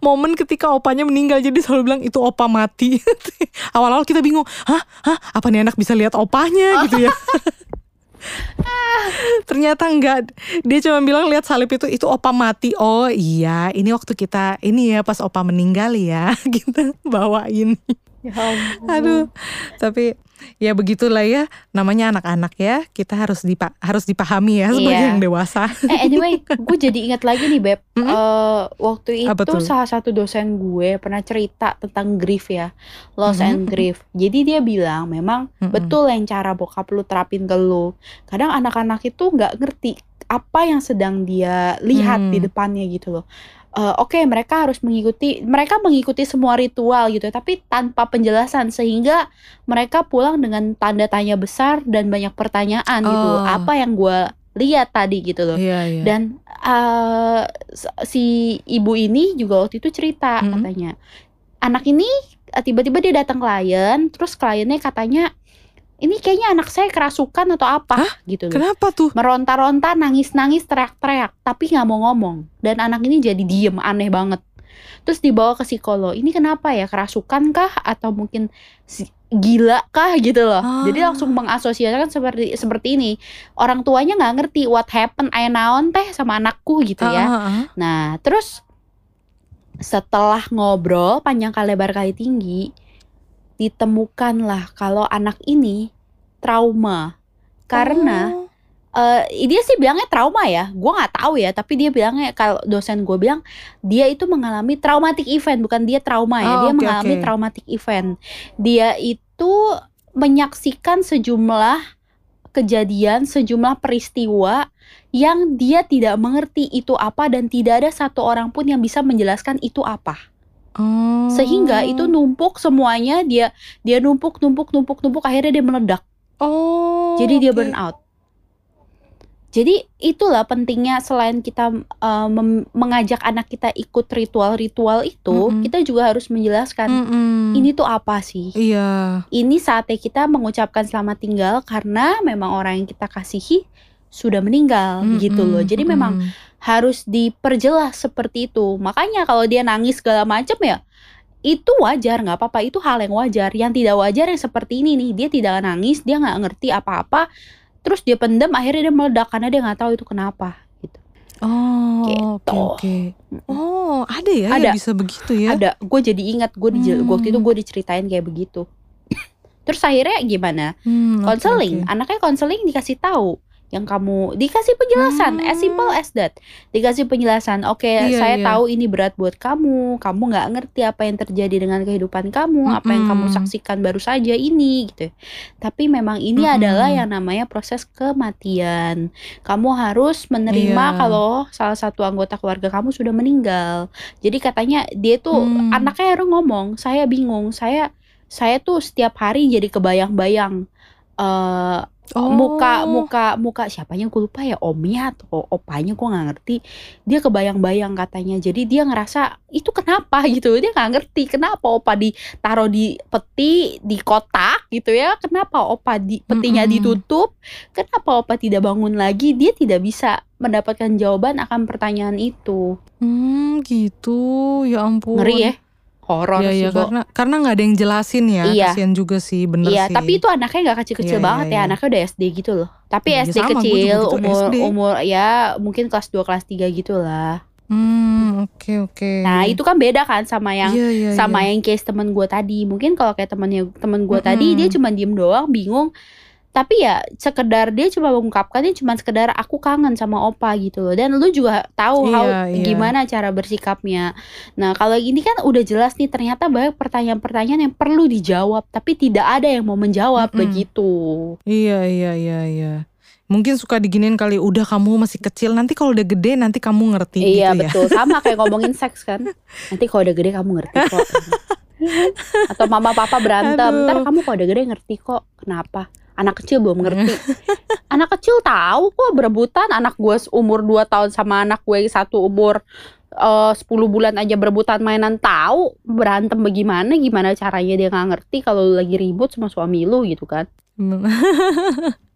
[0.00, 3.00] momen ketika opanya meninggal jadi selalu bilang itu opa mati
[3.76, 7.12] awal-awal kita bingung hah hah apa nih anak bisa lihat opanya gitu ya
[9.46, 10.34] Ternyata enggak.
[10.66, 12.74] Dia cuma bilang lihat salib itu itu opa mati.
[12.74, 17.78] Oh iya, ini waktu kita ini ya pas opa meninggal ya, gitu bawain.
[18.26, 18.88] Ya ampun.
[18.88, 19.22] Aduh,
[19.76, 20.18] tapi
[20.56, 22.76] ya begitulah ya namanya anak-anak ya.
[22.88, 25.08] Kita harus dipa harus dipahami ya sebagai Iya.
[25.10, 25.70] yang dewasa.
[25.82, 27.80] Eh anyway, gue jadi ingat lagi nih beb.
[27.96, 28.04] Mm-mm.
[28.06, 29.62] Eh, waktu Apa itu tuh?
[29.62, 32.74] salah satu dosen gue pernah cerita tentang grief ya,
[33.14, 34.04] loss Mhm, and grief.
[34.12, 35.70] Jadi dia bilang memang Mm-mm.
[35.70, 37.96] betul yang cara bokap lu terapin ke lu.
[38.24, 42.30] Kadang anak-anak itu nggak ngerti apa yang sedang dia lihat Hmm.
[42.30, 43.24] di depannya gitu loh.
[43.76, 49.28] Eh, Oke, mereka harus mengikuti, mereka mengikuti semua ritual gitu, tapi tanpa penjelasan sehingga
[49.68, 53.28] mereka pulang dengan tanda tanya besar dan banyak pertanyaan gitu.
[53.36, 53.44] Oh.
[53.44, 55.60] Apa yang gue lihat tadi gitu loh.
[55.60, 56.02] Iya iya.
[56.08, 56.40] Dan
[57.68, 58.24] s- si
[58.64, 60.52] ibu ini juga waktu itu cerita Mm-mm.
[60.56, 60.90] katanya
[61.60, 62.08] anak ini
[62.56, 65.36] eh, tiba-tiba dia datang klien, terus kliennya katanya
[65.96, 67.96] ini kayaknya anak saya kerasukan atau apa
[68.28, 68.52] gitu loh.
[68.52, 69.08] Kenapa tuh?
[69.16, 72.44] Meronta-ronta, nangis-nangis, teriak-teriak, tapi nggak mau ngomong.
[72.60, 74.44] Dan anak ini jadi diem, aneh banget.
[75.08, 76.12] Terus dibawa ke psikolog.
[76.12, 76.84] Ini kenapa ya?
[76.84, 77.72] Kerasukan kah?
[77.80, 78.52] Atau mungkin
[79.32, 80.62] gila kah gitu loh.
[80.62, 80.84] Ah.
[80.84, 83.10] Jadi langsung mengasosiasikan seperti seperti ini.
[83.56, 87.24] Orang tuanya nggak ngerti what happened, aya naon teh sama anakku gitu ya.
[87.24, 87.64] Ah, ah, ah.
[87.74, 88.62] Nah, terus
[89.80, 92.70] setelah ngobrol panjang kali lebar kali tinggi,
[93.56, 95.90] ditemukanlah kalau anak ini
[96.40, 97.16] trauma.
[97.66, 98.48] Karena Oh.
[98.96, 101.50] eh dia sih bilangnya trauma ya, gua nggak tahu ya.
[101.52, 103.44] Tapi dia bilangnya kalau dosen gue bilang
[103.84, 106.48] dia itu mengalami traumatic event, bukan dia trauma ya.
[106.48, 107.22] Oh, dia oke, mengalami oke.
[107.24, 108.16] traumatic event.
[108.56, 109.52] Dia itu
[110.16, 111.96] menyaksikan sejumlah
[112.56, 114.72] kejadian, sejumlah peristiwa
[115.12, 119.60] yang dia tidak mengerti itu apa dan tidak ada satu orang pun yang bisa menjelaskan
[119.60, 120.16] itu apa.
[120.76, 121.32] Oh.
[121.32, 126.02] Sehingga itu numpuk semuanya dia dia numpuk numpuk numpuk numpuk akhirnya dia meledak.
[126.36, 127.16] Oh.
[127.16, 127.58] Jadi dia oke.
[127.58, 127.96] burn out.
[129.56, 131.72] Jadi itulah pentingnya selain kita
[132.04, 132.28] uh,
[132.76, 135.64] mengajak anak kita ikut ritual-ritual itu, Mm-mm.
[135.64, 137.56] kita juga harus menjelaskan Mm-mm.
[137.56, 138.52] ini tuh apa sih?
[138.52, 139.24] Iya.
[139.32, 143.64] Ini saatnya kita mengucapkan selamat tinggal karena memang orang yang kita kasihi
[144.12, 145.64] sudah meninggal gitu loh.
[145.64, 146.45] Jadi memang mm-mm.
[146.58, 148.76] Harus diperjelas seperti itu.
[148.76, 150.80] Makanya kalau dia nangis segala macam ya
[151.46, 153.50] itu wajar nggak apa-apa itu hal yang wajar.
[153.54, 157.30] Yang tidak wajar yang seperti ini nih dia tidak nangis dia nggak ngerti apa-apa
[157.80, 160.98] terus dia pendam akhirnya dia meledak karena dia nggak tahu itu kenapa gitu.
[161.38, 162.50] Oh, Gitu.
[162.50, 162.96] oke oke.
[163.46, 164.64] Oh, ada ya Ada.
[164.64, 165.54] yang bisa begitu ya?
[165.54, 167.06] Ada gue jadi ingat gue di Hmm.
[167.06, 168.66] waktu itu gue diceritain kayak begitu.
[169.62, 170.66] Terus akhirnya gimana?
[170.82, 171.90] Hmm, oke, Konseling, oke.
[171.90, 173.38] anaknya konseling dikasih tahu
[173.68, 175.62] yang kamu dikasih penjelasan as Hmm.
[175.66, 176.38] simple as that
[176.70, 178.46] dikasih penjelasan oke Iya, saya iya.
[178.46, 182.86] tahu ini berat buat kamu kamu nggak ngerti apa yang terjadi dengan kehidupan kamu apa
[182.88, 185.10] yang kamu saksikan baru saja ini gitu
[185.58, 186.56] tapi memang ini Mm-mm.
[186.56, 189.10] adalah yang namanya proses kematian
[189.42, 190.96] kamu harus menerima Iya.
[190.96, 195.74] kalau salah satu anggota keluarga kamu sudah meninggal jadi katanya dia tuh Hmm.
[195.74, 197.90] anaknya harus ngomong saya bingung saya
[198.26, 200.66] saya tuh setiap hari jadi kebayang-bayang
[201.16, 201.80] eh
[202.14, 202.30] Oh.
[202.30, 206.56] muka muka muka siapanya gue lupa ya omnya atau opanya gue nggak ngerti.
[207.02, 208.38] Dia kebayang-bayang katanya.
[208.38, 210.22] Jadi dia ngerasa itu kenapa?
[210.34, 210.54] gitu.
[210.60, 214.68] Dia nggak ngerti kenapa opa ditaruh di peti di kotak?
[214.70, 215.14] gitu ya.
[215.18, 216.74] Kenapa opa di petinya Mm-mm.
[216.78, 217.38] ditutup?
[217.74, 219.34] Kenapa opa tidak bangun lagi?
[219.34, 222.76] Dia tidak bisa mendapatkan jawaban akan pertanyaan itu.
[223.00, 224.62] Hmm, gitu.
[224.68, 225.18] Ya ampun.
[225.22, 225.52] ngeri ya
[226.06, 226.86] horor sih iya, Bo.
[226.86, 228.44] karena karena nggak ada yang jelasin ya.
[228.46, 228.70] Iya.
[228.70, 229.94] Kasian juga sih, bener Iya, sih.
[229.94, 231.52] tapi itu anaknya nggak kecil-kecil Iya, iya, banget ya.
[231.52, 231.60] iya.
[231.66, 232.68] Anaknya udah SD gitu loh.
[232.86, 234.56] Tapi Iya, SD sama, kecil, gitu, umur SD.
[234.62, 237.42] umur ya mungkin kelas 2 kelas 3 gitu lah.
[237.66, 239.12] Hmm, oke oke.
[239.26, 241.50] Nah, itu kan beda kan sama yang Iya, iya, sama iya.
[241.50, 242.62] yang case temen gue tadi.
[242.62, 244.58] Mungkin kalau kayak temennya temen gue tadi Mm-mm.
[244.62, 245.90] dia cuma diem doang, bingung.
[246.56, 250.96] Tapi ya sekedar dia cuma mengungkapkannya cuma sekedar aku kangen sama opa gitu loh.
[250.96, 252.64] Dan lu juga tahu how- Iya, iya.
[252.64, 254.16] gimana cara bersikapnya.
[254.54, 259.28] Nah, kalau ini kan udah jelas nih ternyata banyak pertanyaan-pertanyaan yang perlu dijawab tapi tidak
[259.28, 260.40] ada yang mau menjawab Mm-mm.
[260.40, 260.90] begitu.
[261.44, 262.74] Iya, iya, iya, iya.
[263.26, 267.20] Mungkin suka diginin kali udah kamu masih kecil nanti kalau udah gede nanti kamu ngerti
[267.20, 267.68] Iya gitu ya.
[267.68, 269.18] betul sama kayak ngomongin seks kan
[269.68, 271.02] nanti kalau udah gede kamu ngerti kok
[272.54, 273.82] atau mama papa berantem Aduh.
[273.84, 277.12] ntar kamu kalau udah gede ngerti kok kenapa anak kecil belum ngerti
[277.94, 282.64] anak kecil tahu kok berebutan anak gue umur 2 tahun sama anak gue satu umur
[283.16, 288.76] eh 10 bulan aja berebutan mainan tahu berantem bagaimana gimana caranya dia nggak ngerti kalau
[288.76, 290.50] lagi ribut sama suami lu gitu kan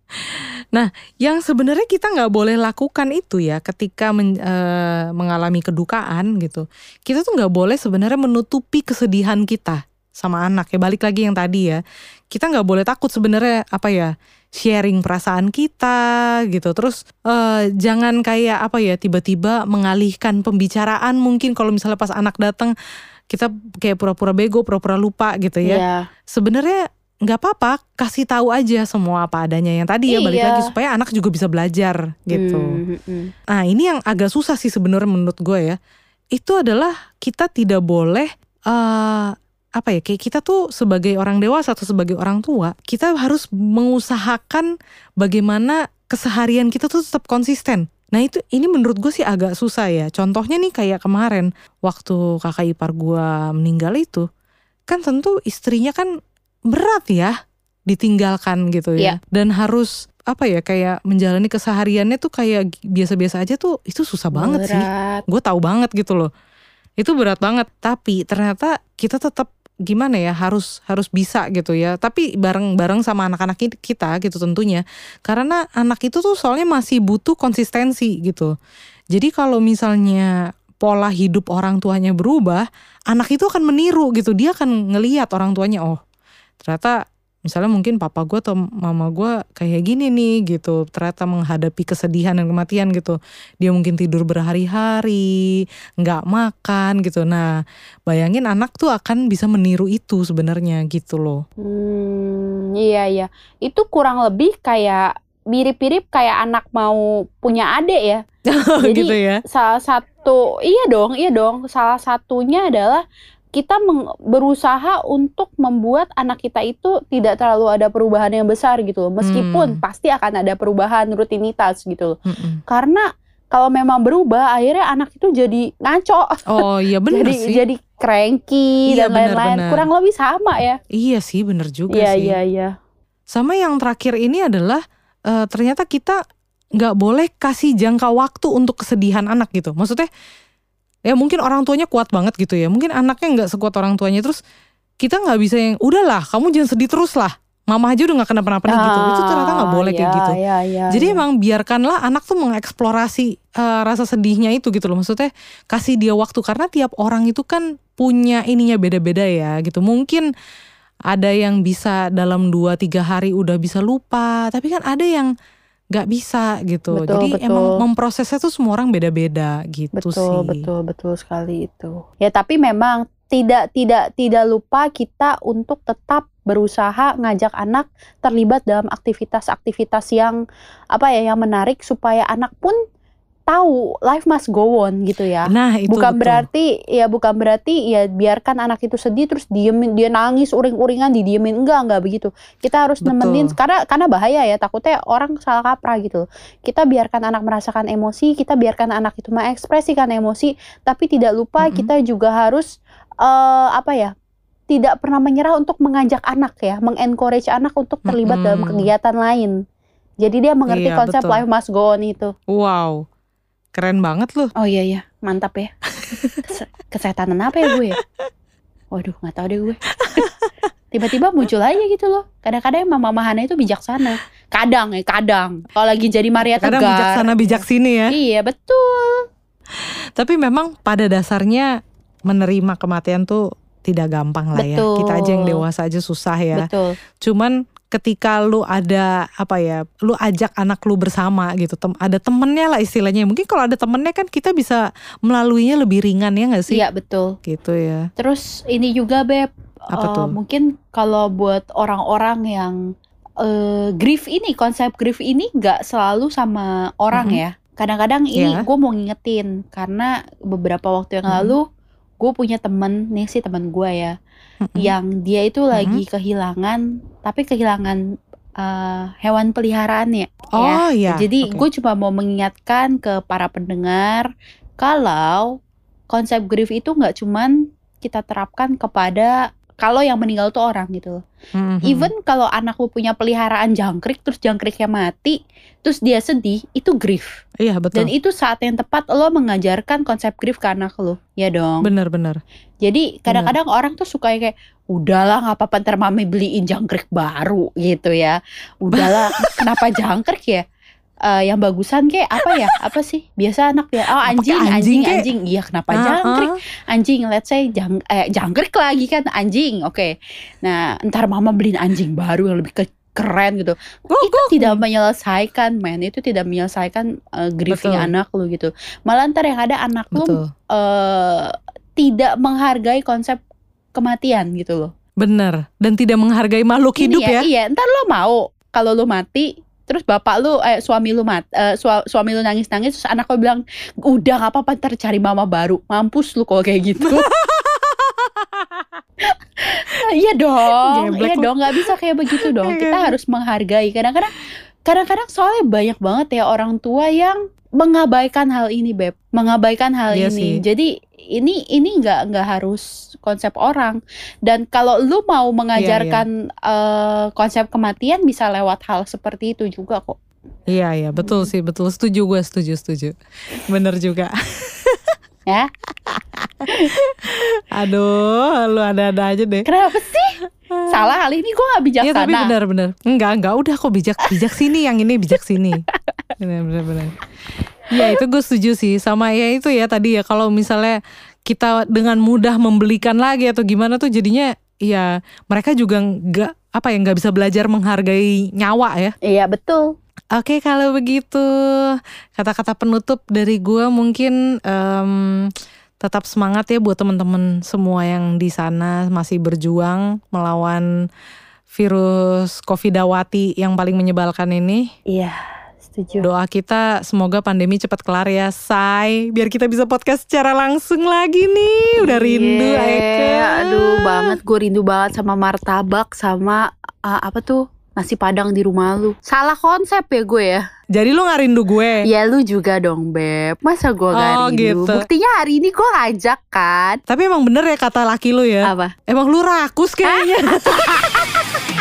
[0.76, 6.66] nah, yang sebenarnya kita nggak boleh lakukan itu ya ketika men- eh, mengalami kedukaan gitu.
[7.02, 10.78] Kita tuh nggak boleh sebenarnya menutupi kesedihan kita sama anak ya.
[10.78, 11.78] Balik lagi yang tadi ya.
[12.30, 14.08] Kita nggak boleh takut sebenarnya apa ya
[14.48, 15.98] sharing perasaan kita
[16.46, 22.38] gitu terus eh, jangan kayak apa ya tiba-tiba mengalihkan pembicaraan mungkin kalau misalnya pas anak
[22.38, 22.78] datang
[23.26, 25.96] kita kayak pura-pura bego pura-pura lupa gitu ya Iya.
[26.24, 30.46] sebenarnya nggak apa-apa kasih tahu aja semua apa adanya yang tadi ya balik Iya.
[30.50, 33.24] lagi supaya anak juga bisa belajar gitu Hmm, hmm.
[33.44, 35.76] Nah ini yang agak susah sih sebenarnya menurut gue ya.
[36.26, 38.24] Itu adalah kita tidak boleh
[38.62, 39.28] eh
[39.70, 44.78] apa ya kayak kita tuh sebagai orang dewasa atau sebagai orang tua kita harus mengusahakan
[45.14, 47.86] bagaimana keseharian kita tuh tetap konsisten.
[48.10, 50.06] Nah itu ini menurut gue sih agak susah ya.
[50.10, 54.26] Contohnya nih kayak kemarin waktu kakak ipar gue meninggal itu
[54.82, 56.18] kan tentu istrinya kan
[56.66, 57.46] berat ya
[57.86, 59.14] ditinggalkan gitu ya Iya.
[59.30, 64.68] dan harus apa ya kayak menjalani kesehariannya tuh kayak biasa-biasa aja tuh itu susah banget
[64.68, 65.22] sih Berat.
[65.24, 66.30] gue tahu banget gitu loh
[66.94, 69.48] itu berat banget tapi ternyata kita tetap
[69.80, 71.98] gimana ya harus harus bisa gitu ya.
[71.98, 74.86] Tapi bareng-bareng sama anak-anak ki- kita gitu tentunya.
[75.26, 78.60] Karena anak itu tuh soalnya masih butuh konsistensi gitu.
[79.10, 82.70] Jadi kalau misalnya pola hidup orang tuanya berubah
[83.04, 84.36] anak itu akan meniru gitu.
[84.36, 85.98] Dia akan ngelihat orang tuanya oh
[86.62, 87.09] ternyata
[87.40, 92.44] misalnya mungkin papa gue atau mama gue kayak gini nih gitu ternyata menghadapi kesedihan dan
[92.44, 93.16] kematian gitu
[93.56, 95.64] dia mungkin tidur berhari-hari
[95.96, 97.64] nggak makan gitu nah
[98.04, 103.26] bayangin anak tuh akan bisa meniru itu sebenarnya gitu loh Hmm, iya iya.
[103.62, 108.20] Itu kurang lebih kayak mirip-mirip kayak anak mau punya adik ya.
[108.84, 111.68] Jadi gitu ya salah satu iya dong, iya dong.
[111.68, 113.04] Salah satunya adalah
[113.50, 113.76] kita
[114.16, 119.12] berusaha untuk membuat anak kita itu tidak terlalu ada perubahan yang besar gitu loh.
[119.12, 119.80] Meskipun Hmm.
[119.80, 122.18] pasti akan ada perubahan rutinitas gitu loh.
[122.22, 122.62] Mm-mm.
[122.62, 123.10] Karena
[123.46, 126.22] kalau memang berubah akhirnya anak itu jadi ngaco.
[126.46, 129.58] oh iya bener jadi sih jadi cranky Iya, dan lain-lain.
[129.68, 130.78] Kurang lebih sama ya.
[130.86, 132.68] iya sih bener juga Iya sih iya iya.
[133.22, 134.82] Sama yang terakhir ini adalah
[135.20, 136.22] eh, ternyata kita
[136.70, 139.74] nggak boleh kasih jangka waktu untuk kesedihan anak gitu.
[139.74, 140.06] Maksudnya
[141.00, 142.68] ya mungkin orang tuanya kuat banget gitu ya.
[142.68, 144.44] Mungkin anaknya nggak sekuat orang tuanya terus
[145.00, 147.40] kita nggak bisa yang udahlah kamu jangan sedih terus lah.
[147.68, 148.98] Mama aja udah nggak kenapa-napa nih gitu.
[149.00, 150.32] Itu ternyata nggak boleh kayak iya, gitu.
[150.34, 151.14] Iya, iya, Jadi iya.
[151.14, 154.98] emang biarkanlah anak tuh mengeksplorasi eh, rasa sedihnya itu gitu loh.
[154.98, 155.30] Maksudnya
[155.70, 159.80] kasih dia waktu karena tiap orang itu kan punya ininya beda-beda ya gitu.
[159.80, 160.34] Mungkin
[161.00, 165.32] ada yang bisa dalam 2-3 hari udah bisa lupa, tapi kan ada yang
[165.90, 167.02] nggak bisa gitu.
[167.02, 167.46] Betul, Jadi betul.
[167.50, 170.46] emang memprosesnya tuh semua orang beda-beda gitu betul sih.
[170.46, 177.14] betul betul sekali itu ya tapi memang tidak tidak tidak lupa kita untuk tetap berusaha
[177.14, 177.86] ngajak anak
[178.18, 180.50] terlibat dalam aktivitas-aktivitas yang
[180.90, 182.74] apa ya yang menarik supaya anak pun
[183.50, 186.20] tahu life must go on gitu ya Nah itu bukan betul.
[186.22, 191.66] berarti ya bukan berarti ya biarkan anak itu sedih terus diemin dia nangis uring-uringan didiemin
[191.66, 192.28] enggak enggak begitu
[192.58, 193.18] kita harus Betul.
[193.18, 196.30] nemenin karena karena bahaya ya takutnya orang salah kaprah gitu
[196.62, 201.74] kita biarkan anak merasakan emosi kita biarkan anak itu mengekspresikan emosi tapi tidak lupa Mm-mm.
[201.74, 202.78] kita juga harus
[203.16, 204.10] eh, apa ya
[204.70, 208.78] tidak pernah menyerah untuk mengajak anak ya mengencourage anak untuk terlibat dalam Mm-mm.
[208.78, 209.50] kegiatan lain
[210.14, 211.32] jadi dia mengerti Iya, konsep betul.
[211.34, 213.09] life must go on itu Wow,
[213.70, 214.50] keren banget loh.
[214.54, 215.70] Oh iya iya, mantap ya.
[216.46, 217.86] Kes- kesetanan apa ya gue?
[217.94, 217.98] ya?
[218.90, 219.76] Waduh, nggak tahu deh gue.
[220.90, 222.26] Tiba-tiba muncul aja gitu loh.
[222.42, 224.18] Kadang-kadang mama Mahana itu bijaksana.
[224.50, 225.62] Kadang ya, kadang.
[225.70, 226.90] Kalau lagi jadi Maria Kadang Tegar.
[226.98, 228.08] bijaksana bijak sini ya.
[228.10, 229.30] Iya, betul.
[230.18, 231.86] Tapi memang pada dasarnya
[232.26, 233.54] menerima kematian tuh
[233.86, 234.82] tidak gampang lah ya.
[234.82, 234.96] Betul.
[235.06, 236.66] Kita aja yang dewasa aja susah ya.
[236.66, 236.98] Betul.
[237.22, 242.70] Cuman ketika lu ada apa ya, lu ajak anak lu bersama gitu, tem ada temennya
[242.70, 243.26] lah istilahnya.
[243.26, 246.78] Mungkin kalau ada temennya kan kita bisa melaluinya lebih ringan ya nggak sih?
[246.78, 247.42] Iya, betul.
[247.42, 248.14] Gitu ya.
[248.14, 249.50] Terus ini juga Beb,
[249.82, 250.26] Apa tuh?
[250.30, 252.74] mungkin kalau buat orang-orang yang
[253.36, 257.38] eh, grief ini, konsep grief ini nggak selalu sama orang Mhm.
[257.38, 257.50] ya.
[257.72, 258.60] Kadang-kadang ini Iya.
[258.60, 261.34] gue mau ngingetin karena beberapa waktu yang Mhm.
[261.40, 261.60] lalu
[262.20, 264.20] gue punya temen nih sih temen gue ya,
[264.60, 264.76] Mm-mm.
[264.76, 265.70] yang dia itu Mhm.
[265.72, 266.80] lagi kehilangan,
[267.24, 270.26] tapi kehilangan eh, hewan peliharaannya.
[270.50, 271.14] Oh iya.
[271.16, 271.56] Jadi Oke.
[271.56, 274.34] gue cuma mau mengingatkan ke para pendengar
[274.74, 275.62] kalau
[276.04, 277.70] konsep grief itu nggak cuman
[278.02, 281.24] kita terapkan kepada kalau yang meninggal tuh orang gitu loh.
[281.56, 281.80] Mhm.
[281.88, 285.40] Even kalau anak lu punya peliharaan jangkrik terus jangkriknya mati,
[285.80, 287.48] terus dia sedih, itu grief.
[287.56, 288.04] Iya betul.
[288.04, 291.80] Dan itu saat yang tepat lo mengajarkan konsep grief ke anak lo, ya dong.
[291.80, 292.44] Bener-bener.
[292.76, 298.12] Jadi kadang-kadang orang tuh suka kayak udahlah nggak apa-apa ntar mami beliin jangkrik baru gitu
[298.12, 298.44] ya.
[298.76, 300.62] Udahlah kenapa jangkrik ya?
[301.20, 302.68] Eh, yang bagusan kayak apa ya?
[302.86, 303.28] Apa sih?
[303.32, 304.04] Biasa anak ya.
[304.06, 305.38] Oh, anjing, anjing anjing, anjing.
[305.44, 306.50] Iya, kenapa Ah, jangkrik?
[306.50, 306.56] ah.
[306.88, 309.82] Anjing, let's say jang eh, jangkrik lagi kan anjing.
[309.82, 310.16] Oke.
[310.60, 313.74] Nah, ntar mama beliin anjing baru yang lebih ke- keren gitu.
[314.00, 316.00] Gua- itu tidak menyelesaikan, men.
[316.00, 318.06] Itu tidak menyelesaikan eh, grieving Betul.
[318.06, 318.72] anak lu gitu.
[319.02, 320.44] Malah ntar yang ada anak lu Betul.
[320.68, 321.46] eh,
[321.92, 323.42] tidak menghargai konsep
[323.90, 324.92] kematian gitu loh.
[325.12, 325.68] Bener.
[325.76, 327.40] Dan tidak menghargai makhluk Ini hidup ya.
[327.42, 328.34] Iya, ntar lo mau
[328.70, 329.58] kalau lu mati
[329.90, 333.26] terus bapak lu eh suami lu mat eh, sua- suami lu nangis nangis terus anak
[333.26, 333.66] lu bilang
[333.96, 335.82] udah nggak apa-apa ntar cari mama baru.
[335.84, 337.10] Mampus lu kalau kayak gitu.
[340.10, 342.72] Iya dong iya dong nggak bisa kayak begitu dong.
[342.72, 343.04] Kita Iya.
[343.10, 343.92] harus menghargai.
[343.92, 344.32] Kadang-kadang
[344.80, 349.14] kadang-kadang soalnya banyak banget ya orang tua yang mengabaikan hal ini beb.
[349.30, 350.34] Mengabaikan hal Iya ini.
[350.34, 350.52] sih.
[350.58, 350.88] jadi
[351.20, 354.02] ini ini nggak nggak harus konsep orang.
[354.38, 360.00] Dan kalau lu mau Iya, mengajarkan eh, konsep kematian bisa lewat hal seperti itu juga
[360.00, 360.18] kok.
[360.64, 361.10] Iya iya.
[361.10, 361.60] Betul sih.
[361.60, 361.90] Betul.
[361.90, 363.08] Setuju gue setuju setuju.
[363.66, 364.32] Bener juga.
[365.44, 365.70] ya?
[367.72, 369.62] Aduh, lu ada-ada aja deh.
[369.62, 370.19] kenapa sih
[370.92, 372.88] salah kali ini gue nggak Iya bijaksana tapi benar-benar.
[373.06, 375.72] Enggak, enggak udah kok bijak bijak sini yang ini bijak sini.
[376.40, 377.06] Benar benar benar.
[377.92, 381.04] Ya itu gue setuju sih sama ya itu ya tadi ya kalau misalnya
[381.44, 385.20] kita dengan mudah membelikan lagi atau gimana tuh jadinya ya
[385.50, 389.12] mereka juga nggak apa ya nggak bisa belajar menghargai nyawa ya.
[389.20, 391.42] iya betul Oke kalau begitu
[392.38, 395.50] kata-kata penutup dari gue mungkin em,
[396.00, 401.12] tetap semangat ya buat teman-teman semua yang di sana masih berjuang melawan
[401.68, 404.90] virus Covidawati yang paling menyebalkan ini.
[405.04, 405.30] iya
[405.76, 409.28] setuju Doa kita semoga pandemi cepat kelar ya, Say.
[409.30, 412.04] Biar kita bisa podcast secara langsung lagi nih.
[412.06, 413.40] Udah rindu, Iya, Eka.
[413.64, 416.72] aduh banget gue rindu banget sama martabak sama
[417.02, 421.22] uh, apa tuh nasi padang di rumah lu salah konsep ya gue ya Jadi lu
[421.22, 422.02] gak rindu gue?
[422.04, 424.90] ya lu juga dong beb masa gue gak Oh, rindu gitu.
[424.92, 428.66] buktinya hari ini gue ngajak kan Tapi emang bener ya kata laki lu ya.
[428.68, 430.38] apa Emang lu rakus kayaknya.